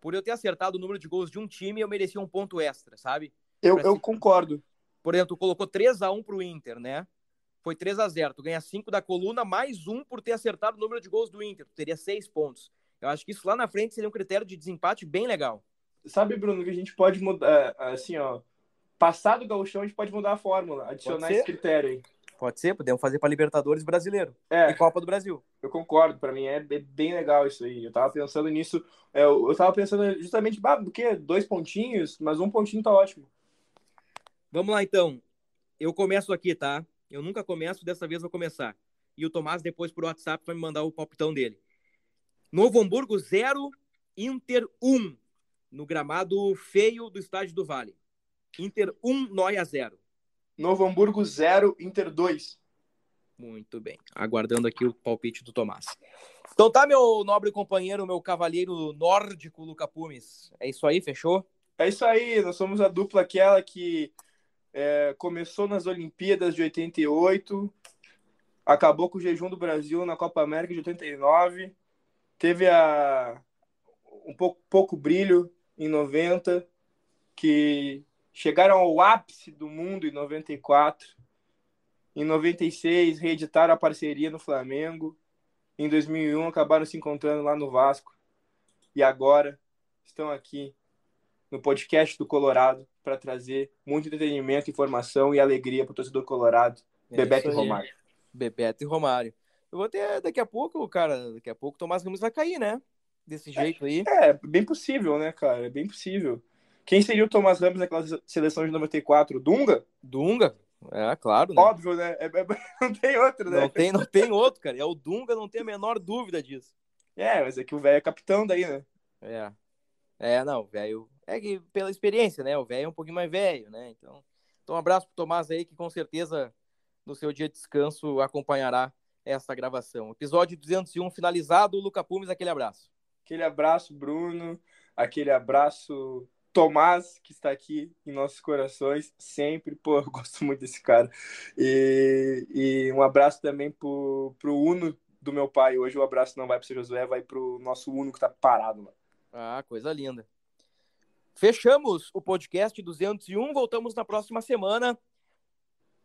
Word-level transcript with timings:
Por 0.00 0.14
eu 0.14 0.22
ter 0.22 0.32
acertado 0.32 0.76
o 0.76 0.80
número 0.80 0.98
de 0.98 1.08
gols 1.08 1.30
de 1.30 1.38
um 1.38 1.48
time, 1.48 1.80
eu 1.80 1.88
merecia 1.88 2.20
um 2.20 2.28
ponto 2.28 2.60
extra, 2.60 2.94
sabe? 2.98 3.32
Eu, 3.62 3.78
eu 3.78 3.98
concordo. 3.98 4.62
Por 5.02 5.14
exemplo, 5.14 5.34
tu 5.34 5.38
colocou 5.38 5.66
3 5.66 6.02
a 6.02 6.10
1 6.10 6.22
pro 6.22 6.42
Inter, 6.42 6.78
né? 6.78 7.06
Foi 7.62 7.74
3 7.74 7.98
a 7.98 8.08
0 8.08 8.34
Tu 8.34 8.42
ganha 8.42 8.60
5 8.60 8.90
da 8.90 9.00
coluna, 9.00 9.46
mais 9.46 9.86
um 9.86 10.04
por 10.04 10.20
ter 10.20 10.32
acertado 10.32 10.76
o 10.76 10.80
número 10.80 11.00
de 11.00 11.08
gols 11.08 11.30
do 11.30 11.42
Inter. 11.42 11.64
Tu 11.64 11.74
teria 11.74 11.96
6 11.96 12.28
pontos. 12.28 12.70
Eu 13.00 13.08
acho 13.08 13.24
que 13.24 13.32
isso 13.32 13.46
lá 13.46 13.56
na 13.56 13.66
frente 13.66 13.94
seria 13.94 14.08
um 14.08 14.12
critério 14.12 14.46
de 14.46 14.58
desempate 14.58 15.06
bem 15.06 15.26
legal. 15.26 15.64
Sabe, 16.06 16.36
Bruno, 16.36 16.64
que 16.64 16.70
a 16.70 16.74
gente 16.74 16.94
pode 16.94 17.22
mudar, 17.22 17.74
assim, 17.78 18.16
ó, 18.16 18.40
passado 18.98 19.44
o 19.44 19.48
gauchão, 19.48 19.82
a 19.82 19.86
gente 19.86 19.96
pode 19.96 20.12
mudar 20.12 20.32
a 20.32 20.36
fórmula, 20.36 20.90
adicionar 20.90 21.30
esse 21.30 21.44
critério 21.44 21.90
aí. 21.90 22.02
Pode 22.38 22.58
ser, 22.58 22.74
podemos 22.74 22.98
fazer 22.98 23.18
para 23.18 23.28
Libertadores 23.28 23.84
brasileiro 23.84 24.34
é, 24.48 24.70
e 24.70 24.74
Copa 24.74 24.98
do 24.98 25.04
Brasil. 25.04 25.44
Eu 25.62 25.68
concordo, 25.68 26.18
para 26.18 26.32
mim 26.32 26.46
é 26.46 26.58
bem 26.58 27.12
legal 27.12 27.46
isso 27.46 27.64
aí. 27.66 27.84
Eu 27.84 27.92
tava 27.92 28.10
pensando 28.10 28.48
nisso, 28.48 28.82
é, 29.12 29.24
eu, 29.24 29.54
tava 29.54 29.74
pensando 29.74 30.18
justamente, 30.18 30.58
ah, 30.64 30.76
do 30.76 30.90
que? 30.90 31.14
Dois 31.16 31.44
pontinhos, 31.44 32.18
mas 32.18 32.40
um 32.40 32.50
pontinho 32.50 32.82
tá 32.82 32.90
ótimo. 32.90 33.26
Vamos 34.50 34.74
lá 34.74 34.82
então. 34.82 35.20
Eu 35.78 35.92
começo 35.92 36.32
aqui, 36.32 36.54
tá? 36.54 36.84
Eu 37.10 37.20
nunca 37.20 37.44
começo, 37.44 37.84
dessa 37.84 38.08
vez 38.08 38.22
vou 38.22 38.30
começar. 38.30 38.74
E 39.18 39.26
o 39.26 39.30
Tomás 39.30 39.60
depois 39.60 39.92
por 39.92 40.04
WhatsApp 40.04 40.42
vai 40.46 40.54
me 40.54 40.62
mandar 40.62 40.82
o 40.82 40.90
palpitão 40.90 41.34
dele. 41.34 41.58
Novo 42.50 42.80
Hamburgo 42.80 43.18
0, 43.18 43.70
Inter 44.16 44.66
1, 44.80 45.14
no 45.70 45.86
gramado 45.86 46.54
feio 46.54 47.08
do 47.08 47.18
Estádio 47.18 47.54
do 47.54 47.64
Vale. 47.64 47.96
Inter 48.58 48.94
1, 49.02 49.32
Noia 49.32 49.64
0. 49.64 49.98
Novo 50.58 50.84
Hamburgo 50.84 51.24
0, 51.24 51.76
Inter 51.78 52.10
2. 52.10 52.58
Muito 53.38 53.80
bem. 53.80 53.96
Aguardando 54.14 54.68
aqui 54.68 54.84
o 54.84 54.92
palpite 54.92 55.42
do 55.42 55.52
Tomás. 55.52 55.86
Então 56.52 56.70
tá, 56.70 56.86
meu 56.86 57.24
nobre 57.24 57.50
companheiro, 57.50 58.06
meu 58.06 58.20
cavalheiro 58.20 58.92
nórdico, 58.92 59.64
Luca 59.64 59.88
Pumes. 59.88 60.52
É 60.60 60.68
isso 60.68 60.86
aí, 60.86 61.00
fechou? 61.00 61.46
É 61.78 61.88
isso 61.88 62.04
aí, 62.04 62.42
nós 62.42 62.56
somos 62.56 62.82
a 62.82 62.88
dupla 62.88 63.22
aquela 63.22 63.62
que 63.62 64.12
é, 64.74 65.14
começou 65.16 65.66
nas 65.66 65.86
Olimpíadas 65.86 66.54
de 66.54 66.60
88, 66.60 67.72
acabou 68.66 69.08
com 69.08 69.16
o 69.16 69.20
jejum 69.20 69.48
do 69.48 69.56
Brasil 69.56 70.04
na 70.04 70.14
Copa 70.14 70.42
América 70.42 70.74
de 70.74 70.80
89, 70.80 71.74
teve 72.38 72.68
a, 72.68 73.42
um 74.26 74.34
pouco, 74.36 74.60
pouco 74.68 74.94
brilho 74.94 75.50
em 75.80 75.88
90, 75.88 76.68
que 77.34 78.04
chegaram 78.34 78.76
ao 78.76 79.00
ápice 79.00 79.50
do 79.50 79.66
mundo 79.66 80.06
em 80.06 80.10
94. 80.10 81.08
Em 82.14 82.22
96, 82.22 83.18
reeditaram 83.18 83.72
a 83.72 83.78
parceria 83.78 84.28
no 84.30 84.38
Flamengo. 84.38 85.18
Em 85.78 85.88
2001, 85.88 86.46
acabaram 86.46 86.84
se 86.84 86.98
encontrando 86.98 87.42
lá 87.42 87.56
no 87.56 87.70
Vasco. 87.70 88.14
E 88.94 89.02
agora 89.02 89.58
estão 90.04 90.30
aqui 90.30 90.74
no 91.50 91.62
podcast 91.62 92.18
do 92.18 92.26
Colorado 92.26 92.86
para 93.02 93.16
trazer 93.16 93.72
muito 93.86 94.08
entretenimento, 94.08 94.68
informação 94.68 95.34
e 95.34 95.40
alegria 95.40 95.86
para 95.86 95.92
o 95.92 95.94
torcedor 95.94 96.24
colorado. 96.24 96.82
É 97.10 97.16
Bebeto 97.16 97.48
e 97.48 97.54
Romário. 97.54 97.90
Bebeto 98.30 98.84
e 98.84 98.86
Romário. 98.86 99.34
Eu 99.72 99.78
vou 99.78 99.88
ter 99.88 100.20
daqui 100.20 100.40
a 100.40 100.46
pouco, 100.46 100.86
cara, 100.90 101.32
daqui 101.32 101.48
a 101.48 101.54
pouco 101.54 101.76
o 101.76 101.78
Tomás 101.78 102.04
Ramos 102.04 102.20
vai 102.20 102.30
cair, 102.30 102.58
né? 102.58 102.82
Desse 103.30 103.52
jeito 103.52 103.84
aí. 103.84 104.02
É, 104.08 104.32
bem 104.42 104.64
possível, 104.64 105.16
né, 105.16 105.30
cara? 105.30 105.64
É 105.64 105.70
bem 105.70 105.86
possível. 105.86 106.42
Quem 106.84 107.00
seria 107.00 107.24
o 107.24 107.28
Thomas 107.28 107.60
Ramos 107.60 107.78
naquela 107.78 108.04
seleção 108.26 108.66
de 108.66 108.72
94? 108.72 109.38
Dunga? 109.38 109.86
Dunga? 110.02 110.56
É, 110.90 111.14
claro. 111.14 111.54
Né? 111.54 111.62
Óbvio, 111.62 111.94
né? 111.94 112.16
É, 112.18 112.26
é, 112.26 112.30
não 112.82 112.92
tem 112.92 113.16
outro, 113.16 113.48
né? 113.48 113.60
Não 113.60 113.68
tem, 113.68 113.92
não 113.92 114.04
tem 114.04 114.32
outro, 114.32 114.60
cara. 114.60 114.76
É 114.76 114.84
o 114.84 114.96
Dunga, 114.96 115.36
não 115.36 115.48
tem 115.48 115.60
a 115.60 115.64
menor 115.64 116.00
dúvida 116.00 116.42
disso. 116.42 116.74
É, 117.14 117.40
mas 117.40 117.56
é 117.56 117.62
que 117.62 117.72
o 117.72 117.78
velho 117.78 117.98
é 117.98 118.00
capitão 118.00 118.44
daí, 118.44 118.66
né? 118.66 118.84
É. 119.22 119.52
É, 120.18 120.44
não, 120.44 120.64
velho. 120.64 121.08
É 121.24 121.40
que 121.40 121.60
pela 121.72 121.88
experiência, 121.88 122.42
né? 122.42 122.58
O 122.58 122.64
velho 122.64 122.86
é 122.86 122.88
um 122.88 122.92
pouquinho 122.92 123.14
mais 123.14 123.30
velho, 123.30 123.70
né? 123.70 123.90
Então, 123.90 124.24
então 124.64 124.74
um 124.74 124.78
abraço 124.78 125.06
pro 125.06 125.14
Tomás 125.14 125.48
aí, 125.52 125.64
que 125.64 125.76
com 125.76 125.88
certeza 125.88 126.52
no 127.06 127.14
seu 127.14 127.32
dia 127.32 127.48
de 127.48 127.54
descanso 127.54 128.20
acompanhará 128.20 128.92
essa 129.24 129.54
gravação. 129.54 130.10
Episódio 130.10 130.58
201 130.58 131.08
finalizado. 131.12 131.78
Luca 131.78 132.02
Pumes, 132.02 132.28
aquele 132.28 132.50
abraço. 132.50 132.90
Aquele 133.24 133.42
abraço, 133.42 133.94
Bruno. 133.94 134.60
Aquele 134.96 135.30
abraço, 135.30 136.28
Tomás, 136.52 137.18
que 137.22 137.32
está 137.32 137.50
aqui 137.50 137.92
em 138.04 138.12
nossos 138.12 138.40
corações, 138.40 139.14
sempre, 139.18 139.74
pô, 139.76 139.98
eu 139.98 140.04
gosto 140.10 140.44
muito 140.44 140.60
desse 140.60 140.82
cara. 140.82 141.10
E, 141.56 142.46
e 142.50 142.92
um 142.92 143.02
abraço 143.02 143.40
também 143.40 143.70
pro, 143.70 144.34
pro 144.38 144.56
Uno 144.56 144.98
do 145.20 145.32
meu 145.32 145.48
pai. 145.48 145.78
Hoje 145.78 145.96
o 145.96 146.02
abraço 146.02 146.38
não 146.38 146.46
vai 146.46 146.58
pro 146.58 146.66
seu 146.66 146.76
Josué, 146.76 147.06
vai 147.06 147.22
pro 147.22 147.58
nosso 147.60 147.92
Uno 147.92 148.12
que 148.12 148.20
tá 148.20 148.28
parado, 148.28 148.82
mano. 148.82 148.96
Ah, 149.32 149.64
coisa 149.68 149.92
linda. 149.92 150.26
Fechamos 151.34 152.10
o 152.12 152.20
podcast 152.20 152.82
201, 152.82 153.52
voltamos 153.52 153.94
na 153.94 154.04
próxima 154.04 154.42
semana, 154.42 154.98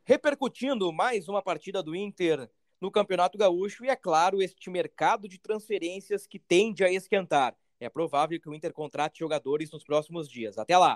repercutindo 0.05 0.93
mais 0.93 1.27
uma 1.27 1.41
partida 1.41 1.81
do 1.83 1.95
Inter 1.95 2.49
no 2.79 2.91
Campeonato 2.91 3.37
Gaúcho 3.37 3.85
e, 3.85 3.89
é 3.89 3.95
claro, 3.95 4.41
este 4.41 4.69
mercado 4.69 5.27
de 5.27 5.39
transferências 5.39 6.27
que 6.27 6.39
tende 6.39 6.83
a 6.83 6.91
esquentar. 6.91 7.55
É 7.79 7.89
provável 7.89 8.39
que 8.39 8.49
o 8.49 8.53
Inter 8.53 8.73
contrate 8.73 9.19
jogadores 9.19 9.71
nos 9.71 9.83
próximos 9.83 10.29
dias. 10.29 10.57
Até 10.57 10.77
lá! 10.77 10.93